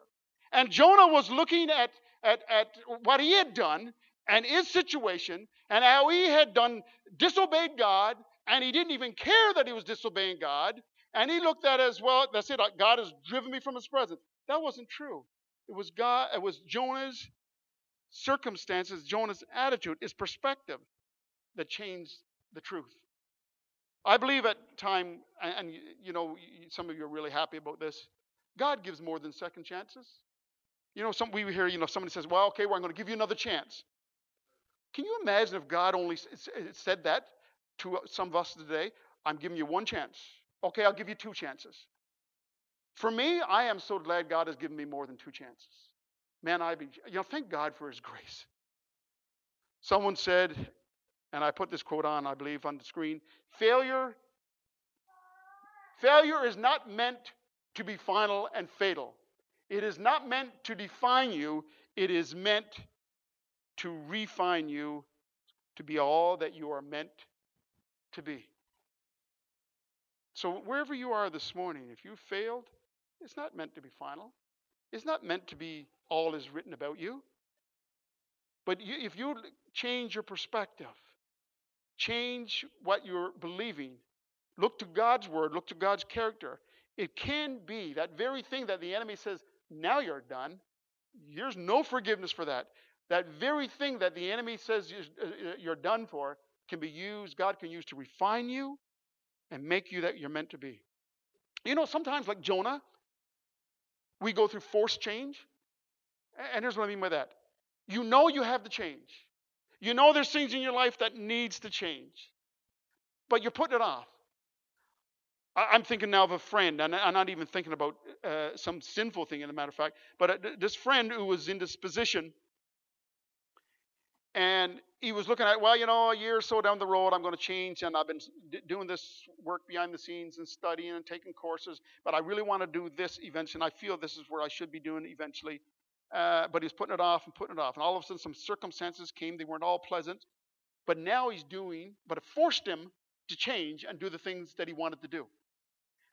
And 0.54 0.70
Jonah 0.70 1.12
was 1.12 1.30
looking 1.32 1.70
at, 1.70 1.90
at, 2.24 2.42
at 2.50 2.68
what 3.04 3.20
he 3.20 3.34
had 3.34 3.54
done 3.56 3.94
and 4.30 4.46
his 4.46 4.68
situation 4.68 5.48
and 5.70 5.84
how 5.84 6.10
he 6.10 6.26
had 6.26 6.54
done 6.54 6.84
disobeyed 7.18 7.72
God 7.78 8.18
and 8.48 8.64
he 8.64 8.72
didn't 8.72 8.92
even 8.92 9.14
care 9.14 9.54
that 9.56 9.66
he 9.66 9.74
was 9.74 9.84
disobeying 9.84 10.38
God. 10.40 10.82
And 11.14 11.30
he 11.30 11.40
looked 11.40 11.66
at 11.66 11.80
it 11.80 11.90
as 11.90 12.02
well. 12.02 12.28
That's 12.32 12.50
it. 12.50 12.60
God 12.78 13.00
has 13.00 13.12
driven 13.28 13.52
me 13.52 13.60
from 13.60 13.76
his 13.76 13.88
presence. 13.88 14.22
That 14.48 14.62
wasn't 14.62 14.90
true. 14.90 15.26
It 15.68 15.76
was 15.76 15.90
God. 15.90 16.30
It 16.36 16.42
was 16.42 16.60
Jonah's 16.68 17.30
circumstances, 18.12 19.04
Jonah's 19.04 19.44
attitude, 19.56 19.98
his 20.02 20.14
perspective 20.14 20.80
that 21.56 21.70
changed 21.70 22.14
the 22.54 22.62
truth. 22.62 22.94
I 24.04 24.18
believe 24.18 24.46
at 24.46 24.58
time, 24.78 25.20
and, 25.42 25.72
you 26.04 26.14
know, 26.14 26.36
some 26.70 26.90
of 26.90 26.98
you 26.98 27.04
are 27.04 27.10
really 27.10 27.30
happy 27.30 27.58
about 27.58 27.80
this. 27.80 28.08
God 28.58 28.84
gives 28.84 29.02
more 29.02 29.20
than 29.20 29.32
second 29.32 29.64
chances. 29.64 30.08
You 30.96 31.04
know, 31.04 31.12
some 31.12 31.32
we 31.32 31.42
hear, 31.54 31.68
you 31.68 31.78
know, 31.78 31.86
somebody 31.86 32.12
says, 32.12 32.28
"Well, 32.28 32.48
okay, 32.48 32.66
well, 32.66 32.76
I'm 32.76 32.82
going 32.82 32.94
to 32.94 32.98
give 32.98 33.08
you 33.08 33.16
another 33.16 33.36
chance." 33.36 33.84
Can 34.94 35.06
you 35.06 35.20
imagine 35.22 35.56
if 35.56 35.68
God 35.68 35.96
only 35.96 36.18
uh, 36.18 36.62
said 36.74 37.04
that 37.06 37.28
to 37.80 37.98
uh, 37.98 38.00
some 38.06 38.28
of 38.28 38.36
us 38.36 38.54
today, 38.54 38.92
I'm 39.26 39.38
giving 39.38 39.58
you 39.58 39.66
one 39.66 39.86
chance. 39.86 40.18
Okay, 40.64 40.84
I'll 40.84 40.94
give 40.94 41.08
you 41.08 41.16
two 41.16 41.34
chances. 41.34 41.76
For 42.96 43.10
me, 43.10 43.42
I 43.42 43.64
am 43.64 43.80
so 43.80 44.00
glad 44.00 44.30
God 44.30 44.48
has 44.48 44.58
given 44.58 44.76
me 44.76 44.84
more 44.84 45.08
than 45.08 45.16
two 45.16 45.32
chances. 45.32 45.90
Man, 46.44 46.62
I 46.62 46.76
be, 46.76 46.90
you 47.08 47.14
know, 47.14 47.24
thank 47.24 47.50
God 47.50 47.74
for 47.76 47.90
His 47.90 48.00
grace. 48.00 48.46
Someone 49.80 50.16
said, 50.16 50.54
and 51.34 51.44
I 51.44 51.52
put 51.52 51.70
this 51.70 51.84
quote 51.84 52.06
on, 52.06 52.28
I 52.28 52.34
believe, 52.34 52.66
on 52.66 52.78
the 52.78 52.84
screen 52.84 53.22
failure, 53.58 54.16
failure 56.00 56.46
is 56.46 56.58
not 56.58 56.90
meant 56.90 57.34
to 57.76 57.84
be 57.84 57.98
final 57.98 58.50
and 58.56 58.70
fatal. 58.70 59.14
It 59.70 59.84
is 59.84 59.98
not 59.98 60.28
meant 60.28 60.50
to 60.66 60.76
define 60.76 61.32
you, 61.32 61.64
it 61.96 62.12
is 62.12 62.36
meant 62.36 62.66
to 63.78 63.96
refine 64.08 64.68
you 64.68 65.04
to 65.78 65.84
be 65.84 66.00
all 66.00 66.38
that 66.38 66.56
you 66.56 66.72
are 66.72 66.82
meant 66.82 67.10
to 68.14 68.22
be. 68.22 68.46
So, 70.34 70.62
wherever 70.66 70.94
you 70.94 71.12
are 71.12 71.30
this 71.30 71.56
morning, 71.56 71.84
if 71.92 72.04
you 72.04 72.16
failed, 72.16 72.66
it's 73.22 73.38
not 73.38 73.56
meant 73.56 73.76
to 73.76 73.82
be 73.82 73.90
final. 74.00 74.32
It's 74.92 75.06
not 75.06 75.24
meant 75.24 75.48
to 75.48 75.56
be 75.56 75.88
all 76.10 76.36
is 76.36 76.50
written 76.50 76.74
about 76.74 77.00
you. 77.00 77.22
But 78.66 78.82
you, 78.82 78.96
if 79.00 79.18
you 79.18 79.36
change 79.74 80.16
your 80.16 80.24
perspective, 80.24 80.88
change 82.02 82.66
what 82.84 83.06
you're 83.06 83.32
believing, 83.40 83.92
look 84.58 84.80
to 84.80 84.86
God's 84.86 85.30
word, 85.30 85.54
look 85.54 85.68
to 85.68 85.76
God's 85.76 86.04
character, 86.04 86.60
it 86.98 87.16
can 87.16 87.60
be 87.66 87.94
that 87.94 88.18
very 88.18 88.42
thing 88.42 88.66
that 88.68 88.82
the 88.82 88.96
enemy 88.96 89.16
says, 89.16 89.40
now 89.70 90.00
you're 90.00 90.24
done. 90.30 90.60
There's 91.36 91.56
no 91.56 91.84
forgiveness 91.84 92.32
for 92.32 92.46
that. 92.46 92.68
That 93.10 93.28
very 93.40 93.68
thing 93.68 94.00
that 94.00 94.16
the 94.16 94.32
enemy 94.32 94.58
says 94.58 94.92
you're 95.60 95.74
uh, 95.74 95.82
done 95.82 96.08
for, 96.08 96.38
can 96.70 96.80
be 96.80 96.90
used, 96.90 97.38
God 97.38 97.60
can 97.60 97.70
use 97.70 97.86
to 97.86 97.96
refine 97.96 98.50
you 98.50 98.80
and 99.52 99.64
make 99.64 99.92
you 99.92 100.02
that 100.02 100.18
you're 100.18 100.30
meant 100.30 100.50
to 100.52 100.58
be. 100.58 100.82
You 101.66 101.76
know, 101.76 101.86
sometimes, 101.86 102.28
like 102.28 102.42
Jonah, 102.42 102.82
we 104.20 104.34
go 104.34 104.48
through 104.48 104.62
forced 104.62 105.02
change. 105.02 105.38
And 106.54 106.64
here's 106.64 106.78
what 106.78 106.86
I 106.86 106.88
mean 106.88 107.02
by 107.02 107.10
that 107.10 107.30
you 107.88 108.04
know 108.04 108.28
you 108.28 108.42
have 108.44 108.64
to 108.64 108.70
change. 108.70 109.28
You 109.82 109.94
know 109.96 110.14
there's 110.14 110.30
things 110.30 110.54
in 110.54 110.62
your 110.62 110.74
life 110.74 111.00
that 111.00 111.18
needs 111.18 111.60
to 111.62 111.70
change, 111.70 112.32
but 113.30 113.42
you're 113.42 113.52
putting 113.52 113.76
it 113.76 113.82
off. 113.82 114.08
I'm 115.56 115.84
thinking 115.84 116.12
now 116.12 116.24
of 116.24 116.32
a 116.32 116.40
friend, 116.40 116.80
and 116.80 116.96
I'm 116.96 117.14
not 117.14 117.30
even 117.30 117.46
thinking 117.46 117.74
about 117.74 117.96
uh, 118.24 118.50
some 118.56 118.80
sinful 118.80 119.26
thing, 119.26 119.44
as 119.44 119.50
a 119.50 119.54
matter 119.54 119.70
of 119.70 119.76
fact, 119.76 119.98
but 120.18 120.30
uh, 120.30 120.38
this 120.60 120.76
friend 120.76 121.12
who 121.12 121.26
was 121.26 121.50
in 121.50 121.58
this 121.58 121.76
position 121.76 122.32
and 124.34 124.80
he 125.02 125.12
was 125.12 125.28
looking 125.28 125.46
at, 125.46 125.60
well, 125.60 125.76
you 125.78 125.86
know, 125.86 126.12
a 126.12 126.18
year 126.18 126.38
or 126.38 126.42
so 126.42 126.62
down 126.62 126.80
the 126.80 126.86
road, 126.86 127.10
I'm 127.12 127.22
going 127.22 127.34
to 127.34 127.40
change, 127.40 127.84
and 127.84 127.98
I've 127.98 128.08
been 128.08 128.20
doing 128.68 128.88
this 128.88 129.24
work 129.44 129.68
behind 129.68 129.94
the 129.94 129.98
scenes 129.98 130.38
and 130.38 130.48
studying 130.48 130.96
and 130.96 131.06
taking 131.06 131.34
courses, 131.34 131.82
but 132.06 132.14
I 132.14 132.20
really 132.20 132.44
want 132.44 132.62
to 132.62 132.68
do 132.68 132.90
this 132.96 133.20
eventually, 133.22 133.62
and 133.62 133.74
I 133.74 133.76
feel 133.76 133.98
this 133.98 134.14
is 134.16 134.24
where 134.30 134.42
I 134.42 134.48
should 134.48 134.72
be 134.72 134.80
doing 134.80 135.06
eventually. 135.06 135.60
Uh, 136.14 136.48
but 136.52 136.62
he's 136.62 136.74
putting 136.74 136.94
it 136.94 137.00
off 137.00 137.26
and 137.26 137.34
putting 137.34 137.56
it 137.56 137.60
off, 137.60 137.76
and 137.76 137.84
all 137.84 137.96
of 137.96 138.04
a 138.04 138.06
sudden, 138.06 138.20
some 138.20 138.34
circumstances 138.34 139.12
came. 139.12 139.38
They 139.38 139.46
weren't 139.46 139.64
all 139.64 139.80
pleasant, 139.80 140.26
but 140.86 140.98
now 140.98 141.30
he's 141.30 141.44
doing, 141.44 141.94
but 142.08 142.18
it 142.18 142.24
forced 142.36 142.68
him 142.68 142.92
to 143.30 143.38
change 143.38 143.86
and 143.88 143.98
do 143.98 144.10
the 144.10 144.18
things 144.18 144.54
that 144.58 144.68
he 144.68 144.74
wanted 144.74 145.02
to 145.02 145.08
do. 145.08 145.26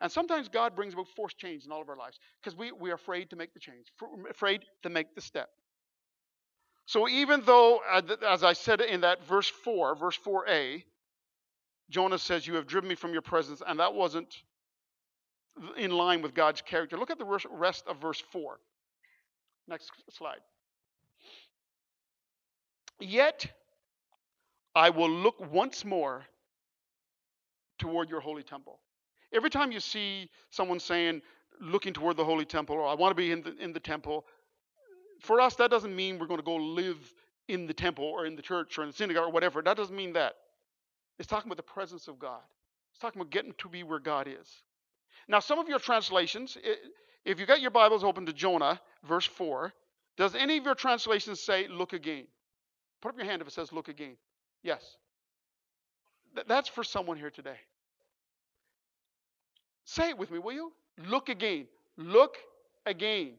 And 0.00 0.10
sometimes 0.12 0.48
God 0.48 0.76
brings 0.76 0.94
about 0.94 1.08
forced 1.16 1.38
change 1.38 1.64
in 1.64 1.72
all 1.72 1.82
of 1.82 1.88
our 1.88 1.96
lives 1.96 2.20
because 2.40 2.56
we, 2.56 2.70
we 2.70 2.90
are 2.90 2.94
afraid 2.94 3.30
to 3.30 3.36
make 3.36 3.52
the 3.52 3.60
change, 3.60 3.86
afraid 4.30 4.62
to 4.84 4.90
make 4.90 5.14
the 5.14 5.20
step. 5.20 5.48
So 6.86 7.08
even 7.08 7.42
though, 7.44 7.80
uh, 7.90 8.02
as 8.26 8.44
I 8.44 8.52
said 8.52 8.80
in 8.80 9.00
that 9.02 9.26
verse 9.26 9.48
4, 9.48 9.96
verse 9.96 10.18
4a, 10.24 10.84
Jonah 11.90 12.18
says, 12.18 12.46
You 12.46 12.54
have 12.54 12.66
driven 12.66 12.88
me 12.88 12.94
from 12.94 13.12
your 13.12 13.22
presence, 13.22 13.62
and 13.66 13.80
that 13.80 13.94
wasn't 13.94 14.34
in 15.76 15.90
line 15.90 16.22
with 16.22 16.34
God's 16.34 16.62
character. 16.62 16.96
Look 16.96 17.10
at 17.10 17.18
the 17.18 17.38
rest 17.50 17.84
of 17.88 18.00
verse 18.00 18.22
4. 18.32 18.58
Next 19.68 19.90
slide. 20.10 20.38
Yet 23.00 23.46
I 24.74 24.90
will 24.90 25.10
look 25.10 25.36
once 25.52 25.84
more 25.84 26.24
toward 27.78 28.10
your 28.10 28.20
holy 28.20 28.42
temple. 28.42 28.80
Every 29.32 29.50
time 29.50 29.70
you 29.70 29.80
see 29.80 30.30
someone 30.50 30.80
saying, 30.80 31.22
looking 31.60 31.92
toward 31.92 32.16
the 32.16 32.24
holy 32.24 32.44
temple, 32.44 32.76
or 32.76 32.86
I 32.86 32.94
want 32.94 33.10
to 33.10 33.14
be 33.14 33.30
in 33.30 33.42
the, 33.42 33.56
in 33.58 33.72
the 33.72 33.80
temple, 33.80 34.24
for 35.20 35.40
us, 35.40 35.54
that 35.56 35.70
doesn't 35.70 35.94
mean 35.94 36.18
we're 36.18 36.26
going 36.26 36.40
to 36.40 36.46
go 36.46 36.56
live 36.56 36.98
in 37.48 37.66
the 37.66 37.74
temple 37.74 38.04
or 38.04 38.26
in 38.26 38.36
the 38.36 38.42
church 38.42 38.78
or 38.78 38.82
in 38.82 38.88
the 38.88 38.96
synagogue 38.96 39.28
or 39.28 39.32
whatever. 39.32 39.62
That 39.62 39.76
doesn't 39.76 39.94
mean 39.94 40.12
that. 40.14 40.34
It's 41.18 41.26
talking 41.28 41.48
about 41.48 41.56
the 41.56 41.62
presence 41.62 42.08
of 42.08 42.18
God. 42.18 42.40
It's 42.92 43.00
talking 43.00 43.20
about 43.20 43.32
getting 43.32 43.54
to 43.58 43.68
be 43.68 43.82
where 43.82 43.98
God 43.98 44.28
is. 44.28 44.48
Now, 45.26 45.40
some 45.40 45.58
of 45.58 45.68
your 45.68 45.78
translations, 45.78 46.56
if 47.28 47.38
you 47.38 47.44
got 47.44 47.60
your 47.60 47.70
Bibles 47.70 48.04
open 48.04 48.24
to 48.24 48.32
Jonah, 48.32 48.80
verse 49.06 49.26
4, 49.26 49.70
does 50.16 50.34
any 50.34 50.56
of 50.56 50.64
your 50.64 50.74
translations 50.74 51.40
say, 51.40 51.68
look 51.68 51.92
again? 51.92 52.24
Put 53.02 53.10
up 53.10 53.18
your 53.18 53.26
hand 53.26 53.42
if 53.42 53.48
it 53.48 53.52
says, 53.52 53.70
look 53.70 53.88
again. 53.88 54.16
Yes. 54.62 54.82
Th- 56.34 56.46
that's 56.46 56.70
for 56.70 56.82
someone 56.82 57.18
here 57.18 57.30
today. 57.30 57.58
Say 59.84 60.08
it 60.08 60.18
with 60.18 60.30
me, 60.30 60.38
will 60.38 60.54
you? 60.54 60.72
Look 61.06 61.28
again. 61.28 61.66
Look 61.98 62.36
again. 62.86 63.32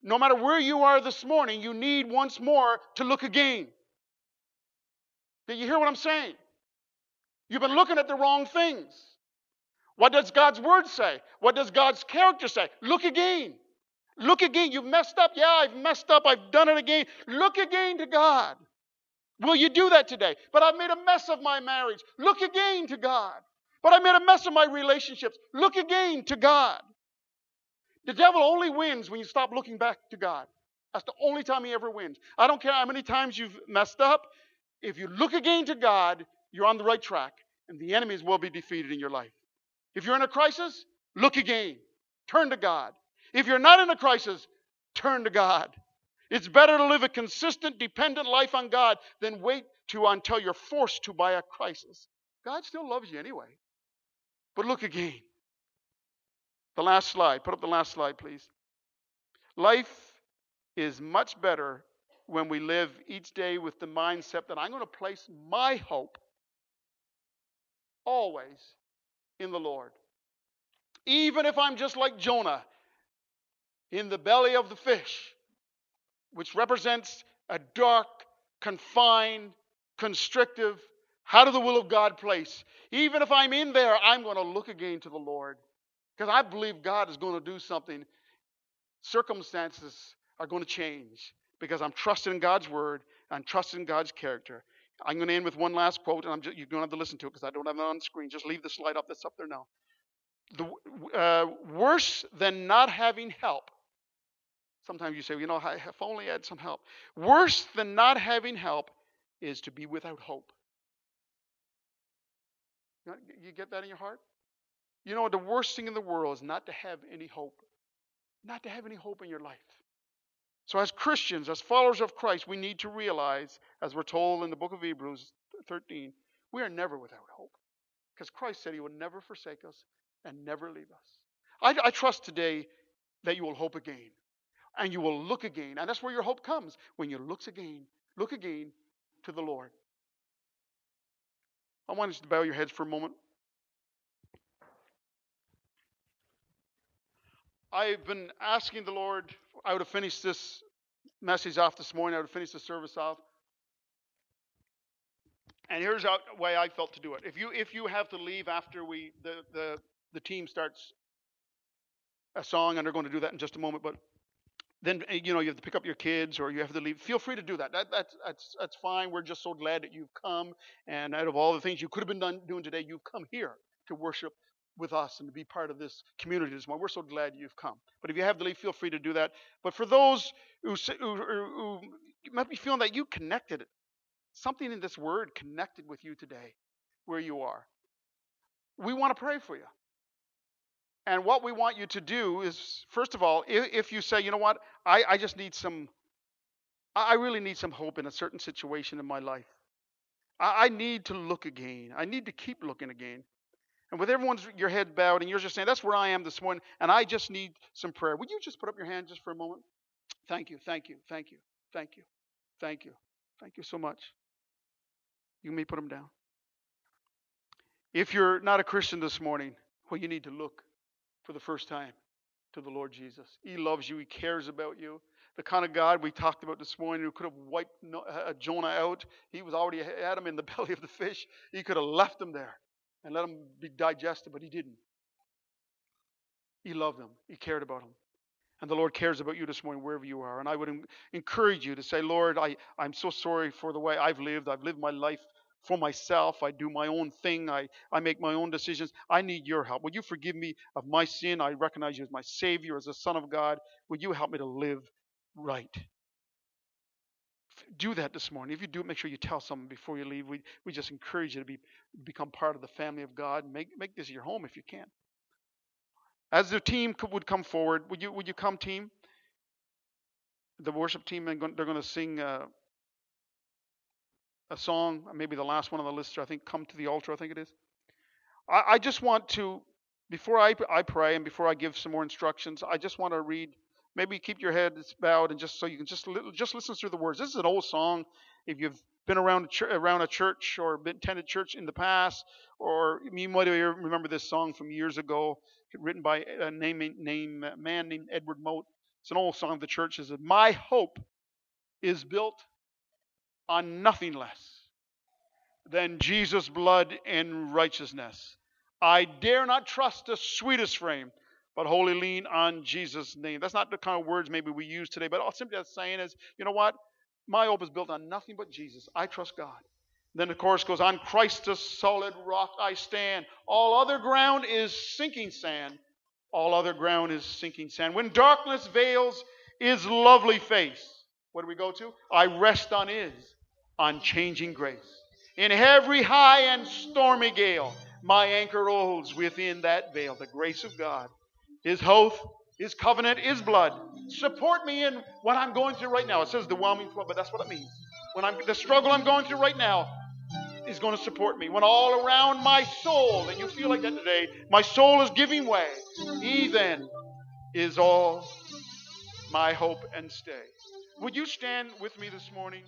No 0.00 0.16
matter 0.16 0.36
where 0.36 0.60
you 0.60 0.84
are 0.84 1.00
this 1.00 1.24
morning, 1.24 1.60
you 1.60 1.74
need 1.74 2.08
once 2.08 2.38
more 2.38 2.78
to 2.94 3.04
look 3.04 3.24
again. 3.24 3.66
Did 5.48 5.58
you 5.58 5.66
hear 5.66 5.78
what 5.78 5.88
I'm 5.88 5.96
saying? 5.96 6.34
You've 7.48 7.62
been 7.62 7.74
looking 7.74 7.98
at 7.98 8.06
the 8.06 8.14
wrong 8.14 8.46
things. 8.46 8.94
What 9.98 10.12
does 10.12 10.30
God's 10.30 10.60
word 10.60 10.86
say? 10.86 11.20
What 11.40 11.56
does 11.56 11.72
God's 11.72 12.04
character 12.04 12.46
say? 12.46 12.68
Look 12.80 13.02
again. 13.04 13.54
Look 14.16 14.42
again. 14.42 14.70
You've 14.70 14.84
messed 14.84 15.18
up. 15.18 15.32
Yeah, 15.34 15.48
I've 15.48 15.76
messed 15.76 16.08
up. 16.08 16.22
I've 16.24 16.52
done 16.52 16.68
it 16.68 16.78
again. 16.78 17.04
Look 17.26 17.58
again 17.58 17.98
to 17.98 18.06
God. 18.06 18.56
Will 19.40 19.56
you 19.56 19.68
do 19.68 19.90
that 19.90 20.06
today? 20.06 20.36
But 20.52 20.62
I've 20.62 20.76
made 20.76 20.90
a 20.90 21.04
mess 21.04 21.28
of 21.28 21.42
my 21.42 21.58
marriage. 21.58 21.98
Look 22.16 22.40
again 22.40 22.86
to 22.86 22.96
God. 22.96 23.34
But 23.82 23.92
I 23.92 23.98
made 23.98 24.14
a 24.14 24.24
mess 24.24 24.46
of 24.46 24.52
my 24.52 24.66
relationships. 24.66 25.36
Look 25.52 25.74
again 25.74 26.24
to 26.26 26.36
God. 26.36 26.80
The 28.06 28.14
devil 28.14 28.40
only 28.40 28.70
wins 28.70 29.10
when 29.10 29.18
you 29.18 29.26
stop 29.26 29.50
looking 29.52 29.78
back 29.78 29.98
to 30.10 30.16
God. 30.16 30.46
That's 30.92 31.04
the 31.04 31.12
only 31.20 31.42
time 31.42 31.64
he 31.64 31.72
ever 31.72 31.90
wins. 31.90 32.18
I 32.38 32.46
don't 32.46 32.62
care 32.62 32.72
how 32.72 32.86
many 32.86 33.02
times 33.02 33.36
you've 33.36 33.56
messed 33.66 34.00
up. 34.00 34.22
If 34.80 34.96
you 34.96 35.08
look 35.08 35.32
again 35.32 35.64
to 35.66 35.74
God, 35.74 36.24
you're 36.52 36.66
on 36.66 36.78
the 36.78 36.84
right 36.84 37.02
track, 37.02 37.32
and 37.68 37.80
the 37.80 37.94
enemies 37.94 38.22
will 38.22 38.38
be 38.38 38.48
defeated 38.48 38.92
in 38.92 39.00
your 39.00 39.10
life. 39.10 39.32
If 39.98 40.06
you're 40.06 40.14
in 40.14 40.22
a 40.22 40.28
crisis, 40.28 40.84
look 41.16 41.36
again. 41.36 41.76
Turn 42.28 42.50
to 42.50 42.56
God. 42.56 42.92
If 43.34 43.48
you're 43.48 43.58
not 43.58 43.80
in 43.80 43.90
a 43.90 43.96
crisis, 43.96 44.46
turn 44.94 45.24
to 45.24 45.30
God. 45.30 45.70
It's 46.30 46.46
better 46.46 46.78
to 46.78 46.86
live 46.86 47.02
a 47.02 47.08
consistent, 47.08 47.80
dependent 47.80 48.28
life 48.28 48.54
on 48.54 48.68
God 48.68 48.98
than 49.20 49.42
wait 49.42 49.64
to 49.88 50.06
until 50.06 50.38
you're 50.38 50.54
forced 50.54 51.02
to 51.02 51.12
by 51.12 51.32
a 51.32 51.42
crisis. 51.42 52.06
God 52.44 52.64
still 52.64 52.88
loves 52.88 53.10
you 53.10 53.18
anyway. 53.18 53.48
But 54.54 54.66
look 54.66 54.84
again. 54.84 55.14
The 56.76 56.84
last 56.84 57.08
slide. 57.08 57.42
Put 57.42 57.54
up 57.54 57.60
the 57.60 57.66
last 57.66 57.90
slide, 57.90 58.18
please. 58.18 58.48
Life 59.56 60.12
is 60.76 61.00
much 61.00 61.40
better 61.40 61.82
when 62.26 62.48
we 62.48 62.60
live 62.60 62.92
each 63.08 63.34
day 63.34 63.58
with 63.58 63.80
the 63.80 63.88
mindset 63.88 64.46
that 64.46 64.58
I'm 64.58 64.70
going 64.70 64.80
to 64.80 64.86
place 64.86 65.28
my 65.50 65.74
hope 65.74 66.18
always 68.04 68.76
in 69.38 69.50
the 69.50 69.60
Lord. 69.60 69.90
Even 71.06 71.46
if 71.46 71.56
I'm 71.58 71.76
just 71.76 71.96
like 71.96 72.18
Jonah 72.18 72.62
in 73.90 74.08
the 74.08 74.18
belly 74.18 74.56
of 74.56 74.68
the 74.68 74.76
fish, 74.76 75.32
which 76.32 76.54
represents 76.54 77.24
a 77.48 77.58
dark, 77.74 78.06
confined, 78.60 79.50
constrictive, 79.96 80.78
how 81.24 81.44
to 81.44 81.50
the 81.50 81.60
will 81.60 81.78
of 81.78 81.88
God 81.88 82.16
place. 82.16 82.64
Even 82.90 83.22
if 83.22 83.30
I'm 83.30 83.52
in 83.52 83.72
there, 83.72 83.96
I'm 84.02 84.22
going 84.22 84.36
to 84.36 84.42
look 84.42 84.68
again 84.68 85.00
to 85.00 85.10
the 85.10 85.18
Lord 85.18 85.56
because 86.16 86.32
I 86.32 86.42
believe 86.42 86.82
God 86.82 87.10
is 87.10 87.16
going 87.16 87.34
to 87.34 87.44
do 87.44 87.58
something. 87.58 88.04
Circumstances 89.02 90.14
are 90.38 90.46
going 90.46 90.62
to 90.62 90.68
change 90.68 91.34
because 91.60 91.82
I'm 91.82 91.92
trusting 91.92 92.38
God's 92.38 92.68
word, 92.68 93.02
I'm 93.30 93.42
trusting 93.42 93.84
God's 93.84 94.12
character. 94.12 94.64
I'm 95.04 95.16
going 95.16 95.28
to 95.28 95.34
end 95.34 95.44
with 95.44 95.56
one 95.56 95.72
last 95.72 96.02
quote, 96.02 96.24
and 96.24 96.42
just, 96.42 96.56
you 96.56 96.66
don't 96.66 96.80
have 96.80 96.90
to 96.90 96.96
listen 96.96 97.18
to 97.18 97.26
it 97.26 97.30
because 97.30 97.44
I 97.46 97.50
don't 97.50 97.66
have 97.66 97.76
it 97.76 97.82
on 97.82 98.00
screen. 98.00 98.30
Just 98.30 98.46
leave 98.46 98.62
the 98.62 98.70
slide 98.70 98.96
up 98.96 99.06
that's 99.06 99.24
up 99.24 99.34
there 99.36 99.46
now. 99.46 99.66
The, 100.56 101.18
uh, 101.18 101.46
worse 101.72 102.24
than 102.38 102.66
not 102.66 102.90
having 102.90 103.30
help. 103.30 103.70
Sometimes 104.86 105.14
you 105.14 105.22
say, 105.22 105.38
you 105.38 105.46
know, 105.46 105.60
if 105.64 106.00
only 106.00 106.28
I 106.28 106.32
had 106.32 106.46
some 106.46 106.58
help. 106.58 106.80
Worse 107.16 107.66
than 107.76 107.94
not 107.94 108.18
having 108.18 108.56
help 108.56 108.90
is 109.40 109.60
to 109.62 109.70
be 109.70 109.86
without 109.86 110.18
hope. 110.18 110.52
You 113.06 113.52
get 113.52 113.70
that 113.70 113.82
in 113.82 113.88
your 113.88 113.98
heart? 113.98 114.20
You 115.04 115.14
know, 115.14 115.28
the 115.28 115.38
worst 115.38 115.76
thing 115.76 115.86
in 115.86 115.94
the 115.94 116.00
world 116.00 116.36
is 116.36 116.42
not 116.42 116.66
to 116.66 116.72
have 116.72 116.98
any 117.12 117.26
hope. 117.26 117.62
Not 118.44 118.62
to 118.64 118.68
have 118.68 118.86
any 118.86 118.96
hope 118.96 119.22
in 119.22 119.28
your 119.28 119.40
life. 119.40 119.56
So, 120.68 120.78
as 120.80 120.90
Christians, 120.90 121.48
as 121.48 121.62
followers 121.62 122.02
of 122.02 122.14
Christ, 122.14 122.46
we 122.46 122.58
need 122.58 122.80
to 122.80 122.90
realize, 122.90 123.58
as 123.80 123.94
we're 123.94 124.02
told 124.02 124.44
in 124.44 124.50
the 124.50 124.56
book 124.56 124.72
of 124.72 124.82
Hebrews 124.82 125.32
13, 125.66 126.12
we 126.52 126.60
are 126.60 126.68
never 126.68 126.98
without 126.98 127.24
hope. 127.32 127.56
Because 128.14 128.28
Christ 128.28 128.62
said 128.62 128.74
he 128.74 128.80
would 128.80 128.92
never 128.92 129.22
forsake 129.22 129.64
us 129.66 129.84
and 130.26 130.44
never 130.44 130.70
leave 130.70 130.90
us. 130.90 131.18
I, 131.62 131.86
I, 131.86 131.90
trust 131.90 132.22
today 132.22 132.68
that 133.24 133.34
you 133.34 133.44
will 133.44 133.54
hope 133.54 133.76
again 133.76 134.10
and 134.78 134.92
you 134.92 135.00
will 135.00 135.24
look 135.24 135.44
again. 135.44 135.78
And 135.78 135.88
that's 135.88 136.02
where 136.02 136.12
your 136.12 136.22
hope 136.22 136.44
comes 136.44 136.76
when 136.96 137.08
you 137.08 137.16
look 137.16 137.46
again, 137.46 137.86
look 138.18 138.32
again 138.32 138.70
to 139.24 139.32
the 139.32 139.40
Lord. 139.40 139.70
I 141.88 141.94
want 141.94 142.14
you 142.14 142.20
to 142.20 142.28
bow 142.28 142.42
your 142.42 142.52
heads 142.52 142.70
for 142.70 142.82
a 142.82 142.86
moment. 142.86 143.14
I've 147.72 148.04
been 148.04 148.32
asking 148.40 148.84
the 148.84 148.92
Lord, 148.92 149.34
I 149.68 149.72
would 149.72 149.82
have 149.82 149.88
finished 149.88 150.22
this 150.22 150.62
message 151.20 151.58
off 151.58 151.76
this 151.76 151.92
morning, 151.92 152.14
I 152.14 152.20
would 152.20 152.28
have 152.28 152.30
finished 152.30 152.54
the 152.54 152.58
service 152.58 152.96
off. 152.96 153.18
And 155.68 155.82
here's 155.82 156.04
the 156.04 156.16
way 156.38 156.56
I 156.56 156.70
felt 156.70 156.94
to 156.94 157.00
do 157.00 157.12
it. 157.12 157.24
If 157.26 157.36
you 157.36 157.50
if 157.52 157.74
you 157.74 157.86
have 157.86 158.08
to 158.08 158.16
leave 158.16 158.48
after 158.48 158.82
we 158.82 159.12
the 159.22 159.42
the, 159.52 159.78
the 160.14 160.20
team 160.20 160.46
starts 160.46 160.94
a 162.34 162.42
song, 162.42 162.78
and 162.78 162.86
they're 162.86 162.94
going 162.94 163.04
to 163.04 163.12
do 163.12 163.20
that 163.20 163.32
in 163.32 163.38
just 163.38 163.56
a 163.56 163.58
moment, 163.58 163.82
but 163.82 163.96
then 164.80 165.04
you 165.10 165.34
know 165.34 165.40
you 165.40 165.48
have 165.48 165.56
to 165.56 165.62
pick 165.62 165.74
up 165.74 165.84
your 165.84 165.96
kids 165.96 166.40
or 166.40 166.50
you 166.50 166.60
have 166.60 166.72
to 166.72 166.80
leave. 166.80 166.98
Feel 166.98 167.18
free 167.18 167.36
to 167.36 167.42
do 167.42 167.58
that. 167.58 167.70
that 167.72 167.90
that's 167.90 168.16
that's 168.24 168.56
that's 168.58 168.76
fine. 168.76 169.10
We're 169.10 169.20
just 169.20 169.42
so 169.42 169.52
glad 169.52 169.82
that 169.82 169.92
you've 169.92 170.14
come, 170.14 170.54
and 170.86 171.14
out 171.14 171.28
of 171.28 171.36
all 171.36 171.52
the 171.52 171.60
things 171.60 171.82
you 171.82 171.90
could 171.90 172.00
have 172.00 172.08
been 172.08 172.20
done, 172.20 172.40
doing 172.48 172.62
today, 172.62 172.82
you've 172.88 173.04
come 173.04 173.26
here 173.30 173.52
to 173.88 173.94
worship 173.94 174.32
with 174.78 174.92
us 174.92 175.20
and 175.20 175.28
to 175.28 175.32
be 175.32 175.44
part 175.44 175.70
of 175.70 175.78
this 175.78 176.02
community 176.18 176.54
this 176.54 176.68
morning. 176.68 176.80
We're 176.80 176.88
so 176.88 177.02
glad 177.02 177.34
you've 177.36 177.56
come. 177.56 177.74
But 178.00 178.10
if 178.10 178.16
you 178.16 178.22
have 178.22 178.38
to 178.38 178.44
leave, 178.44 178.56
feel 178.56 178.72
free 178.72 178.90
to 178.90 178.98
do 178.98 179.12
that. 179.14 179.32
But 179.62 179.74
for 179.74 179.84
those 179.84 180.32
who, 180.62 180.74
who, 181.00 181.16
who 181.16 181.80
might 182.32 182.48
be 182.48 182.56
feeling 182.56 182.80
that 182.80 182.94
you 182.94 183.04
connected, 183.04 183.64
something 184.32 184.72
in 184.72 184.80
this 184.80 184.96
word 184.96 185.34
connected 185.34 185.88
with 185.88 186.04
you 186.04 186.14
today, 186.14 186.54
where 187.06 187.20
you 187.20 187.40
are, 187.42 187.66
we 188.78 188.92
want 188.92 189.14
to 189.16 189.20
pray 189.20 189.38
for 189.38 189.56
you. 189.56 189.64
And 191.06 191.24
what 191.24 191.42
we 191.42 191.52
want 191.52 191.78
you 191.78 191.86
to 191.86 192.00
do 192.00 192.42
is, 192.42 192.84
first 192.90 193.14
of 193.14 193.22
all, 193.22 193.42
if, 193.48 193.68
if 193.72 193.92
you 193.92 194.02
say, 194.02 194.20
you 194.20 194.30
know 194.30 194.36
what, 194.36 194.58
I, 194.84 195.04
I 195.08 195.16
just 195.16 195.36
need 195.36 195.54
some, 195.54 195.88
I 196.94 197.14
really 197.14 197.40
need 197.40 197.56
some 197.56 197.70
hope 197.70 197.98
in 197.98 198.06
a 198.06 198.10
certain 198.10 198.38
situation 198.38 198.98
in 198.98 199.06
my 199.06 199.18
life. 199.18 199.46
I 200.40 200.68
need 200.68 201.06
to 201.06 201.14
look 201.14 201.46
again. 201.46 201.92
I 201.96 202.04
need 202.04 202.26
to 202.26 202.32
keep 202.32 202.62
looking 202.62 202.90
again. 202.90 203.24
And 203.90 203.98
with 203.98 204.10
everyone's 204.10 204.46
your 204.56 204.68
head 204.68 204.94
bowed 204.94 205.22
and 205.22 205.30
you're 205.30 205.38
just 205.38 205.54
saying, 205.54 205.66
that's 205.66 205.82
where 205.82 205.96
I 205.96 206.08
am 206.08 206.22
this 206.22 206.42
morning, 206.42 206.60
and 206.80 206.90
I 206.90 207.04
just 207.04 207.30
need 207.30 207.52
some 207.72 207.92
prayer. 207.92 208.16
Would 208.16 208.30
you 208.30 208.38
just 208.40 208.60
put 208.60 208.68
up 208.68 208.76
your 208.76 208.86
hand 208.86 209.08
just 209.08 209.22
for 209.24 209.30
a 209.30 209.34
moment? 209.34 209.62
Thank 210.28 210.50
you, 210.50 210.58
thank 210.64 210.88
you, 210.88 210.96
thank 211.08 211.30
you, 211.32 211.38
thank 211.72 211.96
you, 211.96 212.02
thank 212.60 212.84
you, 212.84 212.92
thank 213.40 213.56
you 213.56 213.62
so 213.62 213.78
much. 213.78 213.98
You 215.42 215.52
may 215.52 215.64
put 215.64 215.76
them 215.76 215.88
down. 215.88 216.04
If 217.94 218.12
you're 218.12 218.40
not 218.40 218.60
a 218.60 218.64
Christian 218.64 219.00
this 219.00 219.20
morning, 219.20 219.54
well, 219.90 219.98
you 219.98 220.08
need 220.08 220.24
to 220.24 220.30
look 220.30 220.62
for 221.22 221.32
the 221.32 221.40
first 221.40 221.68
time 221.68 221.92
to 222.52 222.60
the 222.60 222.68
Lord 222.68 222.92
Jesus. 222.92 223.38
He 223.42 223.56
loves 223.56 223.88
you, 223.88 223.96
He 223.96 224.04
cares 224.04 224.48
about 224.48 224.78
you. 224.78 225.00
The 225.36 225.42
kind 225.42 225.64
of 225.64 225.72
God 225.72 226.02
we 226.02 226.10
talked 226.10 226.42
about 226.42 226.58
this 226.58 226.78
morning 226.78 227.04
who 227.04 227.12
could 227.12 227.24
have 227.24 227.36
wiped 227.48 227.72
uh, 227.94 228.32
Jonah 228.38 228.68
out, 228.68 229.06
He 229.30 229.40
was 229.40 229.54
already 229.54 229.82
had 229.82 230.18
him 230.18 230.26
in 230.26 230.36
the 230.36 230.42
belly 230.56 230.72
of 230.74 230.82
the 230.82 230.88
fish. 230.88 231.26
He 231.52 231.62
could 231.62 231.76
have 231.76 231.86
left 231.86 232.20
him 232.20 232.32
there 232.32 232.58
and 233.08 233.14
let 233.14 233.22
them 233.22 233.38
be 233.58 233.70
digested, 233.70 234.34
but 234.34 234.42
he 234.42 234.50
didn't. 234.50 234.76
He 236.62 236.74
loved 236.74 236.98
them, 236.98 237.08
he 237.26 237.36
cared 237.36 237.62
about 237.62 237.80
them. 237.80 237.88
And 238.60 238.70
the 238.70 238.74
Lord 238.74 238.92
cares 238.92 239.20
about 239.20 239.38
you 239.38 239.46
this 239.46 239.64
morning, 239.64 239.82
wherever 239.82 240.04
you 240.04 240.20
are. 240.20 240.40
And 240.40 240.48
I 240.48 240.56
would 240.56 240.68
encourage 241.14 241.64
you 241.64 241.74
to 241.74 241.82
say, 241.82 242.02
Lord, 242.02 242.36
I, 242.36 242.56
I'm 242.78 242.92
so 242.92 243.08
sorry 243.08 243.50
for 243.50 243.72
the 243.72 243.78
way 243.78 243.96
I've 243.96 244.18
lived. 244.20 244.46
I've 244.46 244.62
lived 244.62 244.78
my 244.78 244.90
life 244.90 245.20
for 245.62 245.78
myself. 245.78 246.42
I 246.42 246.50
do 246.50 246.68
my 246.68 246.86
own 246.86 247.10
thing. 247.22 247.48
I, 247.48 247.68
I 247.90 248.00
make 248.00 248.20
my 248.20 248.34
own 248.34 248.50
decisions. 248.50 248.92
I 249.08 249.22
need 249.22 249.46
your 249.46 249.64
help. 249.64 249.84
Would 249.84 249.94
you 249.94 250.02
forgive 250.02 250.36
me 250.36 250.54
of 250.76 250.86
my 250.86 251.06
sin? 251.06 251.40
I 251.40 251.52
recognize 251.52 251.96
you 251.96 252.04
as 252.04 252.10
my 252.10 252.20
Savior, 252.20 252.76
as 252.76 252.88
a 252.88 252.94
Son 252.94 253.16
of 253.16 253.30
God. 253.30 253.58
Would 253.88 254.02
you 254.02 254.12
help 254.12 254.32
me 254.32 254.38
to 254.38 254.44
live 254.44 254.82
right? 255.34 255.74
Do 257.76 257.94
that 257.94 258.12
this 258.12 258.32
morning. 258.32 258.54
If 258.54 258.62
you 258.62 258.66
do 258.66 258.80
it, 258.80 258.86
make 258.86 258.96
sure 258.96 259.10
you 259.10 259.16
tell 259.16 259.40
someone 259.40 259.68
before 259.68 259.98
you 259.98 260.04
leave. 260.04 260.26
We, 260.26 260.42
we 260.64 260.72
just 260.72 260.90
encourage 260.90 261.34
you 261.34 261.40
to 261.40 261.46
be 261.46 261.58
become 262.04 262.30
part 262.30 262.56
of 262.56 262.62
the 262.62 262.68
family 262.68 263.02
of 263.02 263.14
God. 263.14 263.44
Make, 263.50 263.68
make 263.78 263.94
this 263.94 264.08
your 264.08 264.22
home 264.22 264.44
if 264.44 264.56
you 264.56 264.62
can. 264.66 264.86
As 266.32 266.50
the 266.50 266.60
team 266.60 266.94
would 267.10 267.26
come 267.26 267.42
forward, 267.42 267.84
would 267.90 268.02
you 268.02 268.12
would 268.12 268.28
you 268.28 268.34
come, 268.34 268.58
team? 268.58 268.90
The 270.60 270.72
worship 270.72 271.04
team, 271.04 271.24
they're 271.24 271.36
going 271.36 271.74
to 271.74 271.82
sing 271.82 272.20
uh, 272.20 272.46
a 274.50 274.56
song, 274.56 275.04
maybe 275.14 275.36
the 275.36 275.44
last 275.44 275.72
one 275.72 275.80
on 275.80 275.86
the 275.86 275.92
list. 275.92 276.18
I 276.18 276.24
think, 276.24 276.44
"Come 276.44 276.66
to 276.66 276.76
the 276.76 276.86
Altar." 276.86 277.12
I 277.12 277.16
think 277.16 277.32
it 277.32 277.38
is. 277.38 277.48
I, 278.48 278.62
I 278.68 278.78
just 278.78 279.02
want 279.02 279.28
to, 279.30 279.60
before 280.10 280.38
I, 280.38 280.54
I 280.68 280.82
pray 280.82 281.16
and 281.16 281.24
before 281.24 281.46
I 281.46 281.54
give 281.54 281.76
some 281.76 281.92
more 281.92 282.02
instructions, 282.02 282.62
I 282.62 282.76
just 282.76 282.98
want 282.98 283.14
to 283.14 283.20
read. 283.20 283.50
Maybe 283.98 284.20
keep 284.20 284.40
your 284.40 284.52
heads 284.52 284.94
bowed 285.00 285.32
and 285.32 285.40
just 285.40 285.58
so 285.58 285.66
you 285.66 285.76
can 285.76 285.84
just 285.84 286.06
just 286.32 286.54
listen 286.54 286.76
through 286.76 286.90
the 286.90 286.96
words. 286.96 287.18
This 287.18 287.30
is 287.30 287.34
an 287.34 287.46
old 287.46 287.64
song. 287.64 288.04
If 288.46 288.60
you've 288.60 288.80
been 289.08 289.18
around 289.18 289.46
a, 289.46 289.48
church, 289.48 289.72
around 289.72 290.02
a 290.02 290.06
church 290.06 290.56
or 290.60 290.78
been 290.78 290.98
attended 290.98 291.26
church 291.26 291.56
in 291.56 291.66
the 291.66 291.72
past, 291.72 292.24
or 292.60 293.00
you 293.12 293.28
might 293.28 293.48
remember 293.48 294.06
this 294.06 294.22
song 294.22 294.54
from 294.54 294.70
years 294.70 294.98
ago, 294.98 295.40
written 295.76 296.00
by 296.00 296.18
a 296.18 296.48
name, 296.48 296.94
name 297.00 297.42
a 297.42 297.56
man 297.56 297.88
named 297.88 298.06
Edward 298.12 298.38
Mote. 298.40 298.66
It's 299.02 299.10
an 299.10 299.16
old 299.16 299.34
song 299.34 299.54
of 299.54 299.60
the 299.60 299.66
church. 299.66 299.98
It 299.98 300.04
says, 300.04 300.18
"My 300.20 300.52
hope 300.52 301.00
is 301.82 302.04
built 302.04 302.40
on 303.48 303.82
nothing 303.82 304.12
less 304.12 304.60
than 305.68 305.98
Jesus' 305.98 306.48
blood 306.48 306.96
and 307.04 307.52
righteousness. 307.52 308.36
I 308.80 309.06
dare 309.06 309.44
not 309.44 309.66
trust 309.66 310.06
the 310.06 310.16
sweetest 310.16 310.78
frame, 310.78 311.10
but 311.58 311.66
wholly 311.66 311.94
lean 311.94 312.24
on 312.28 312.62
Jesus' 312.62 313.16
name. 313.16 313.40
That's 313.40 313.52
not 313.52 313.68
the 313.68 313.78
kind 313.78 314.00
of 314.00 314.06
words 314.06 314.30
maybe 314.30 314.52
we 314.52 314.64
use 314.64 314.88
today, 314.88 315.08
but 315.08 315.20
all 315.20 315.32
simply 315.32 315.56
that's 315.56 315.74
saying 315.74 315.98
is, 315.98 316.14
you 316.38 316.44
know 316.44 316.52
what? 316.52 316.76
My 317.26 317.46
hope 317.46 317.64
is 317.64 317.68
built 317.68 317.90
on 317.90 318.08
nothing 318.08 318.36
but 318.38 318.48
Jesus. 318.48 318.88
I 318.94 319.06
trust 319.06 319.36
God. 319.36 319.58
Then 320.14 320.28
the 320.28 320.36
chorus 320.36 320.62
goes, 320.62 320.80
On 320.80 321.00
Christ 321.00 321.46
the 321.46 321.56
solid 321.56 322.14
rock 322.24 322.50
I 322.60 322.74
stand. 322.74 323.26
All 323.48 323.74
other 323.74 323.98
ground 323.98 324.44
is 324.48 324.72
sinking 324.96 325.32
sand. 325.32 325.76
All 326.30 326.54
other 326.54 326.74
ground 326.74 327.10
is 327.10 327.24
sinking 327.24 327.70
sand. 327.70 327.92
When 327.92 328.10
darkness 328.10 328.68
veils 328.68 329.24
his 329.58 329.84
lovely 329.84 330.38
face, 330.38 330.88
what 331.32 331.42
do 331.42 331.48
we 331.48 331.56
go 331.56 331.72
to? 331.72 331.92
I 332.12 332.26
rest 332.26 332.72
on 332.72 332.86
his 332.86 333.12
unchanging 333.80 334.52
grace. 334.52 335.02
In 335.36 335.50
every 335.50 336.04
high 336.04 336.42
and 336.42 336.68
stormy 336.68 337.32
gale, 337.32 337.74
my 338.04 338.26
anchor 338.26 338.68
holds 338.68 339.16
within 339.16 339.62
that 339.62 339.92
veil 339.92 340.14
the 340.14 340.26
grace 340.26 340.62
of 340.62 340.78
God, 340.78 341.08
His 341.62 341.80
oath, 341.84 342.18
His 342.58 342.74
covenant, 342.74 343.18
His 343.18 343.42
blood. 343.42 343.72
Support 344.08 344.64
me 344.64 344.84
in 344.84 345.02
what 345.22 345.36
I'm 345.36 345.52
going 345.52 345.74
through 345.74 345.90
right 345.90 346.06
now. 346.06 346.22
It 346.22 346.28
says 346.28 346.46
the 346.46 346.54
whelming 346.54 346.90
flood, 346.90 347.06
but 347.08 347.16
that's 347.16 347.32
what 347.32 347.44
it 347.44 347.48
means. 347.48 347.68
When 348.14 348.24
I'm 348.24 348.36
the 348.46 348.54
struggle 348.54 348.90
I'm 348.90 349.04
going 349.04 349.26
through 349.26 349.38
right 349.38 349.56
now 349.56 349.88
is 350.66 350.78
going 350.78 350.96
to 350.96 351.02
support 351.02 351.38
me. 351.38 351.48
When 351.48 351.62
all 351.62 352.04
around 352.04 352.42
my 352.42 352.62
soul, 352.82 353.28
and 353.28 353.38
you 353.38 353.48
feel 353.48 353.68
like 353.68 353.82
that 353.82 353.96
today, 353.96 354.28
my 354.50 354.62
soul 354.62 355.02
is 355.02 355.10
giving 355.10 355.46
way. 355.46 355.68
He 356.20 356.48
then 356.48 356.88
is 357.54 357.78
all 357.78 358.28
my 359.30 359.52
hope 359.52 359.80
and 359.94 360.10
stay. 360.10 360.42
Would 361.00 361.16
you 361.16 361.26
stand 361.26 361.70
with 361.80 361.98
me 361.98 362.08
this 362.08 362.30
morning? 362.34 362.64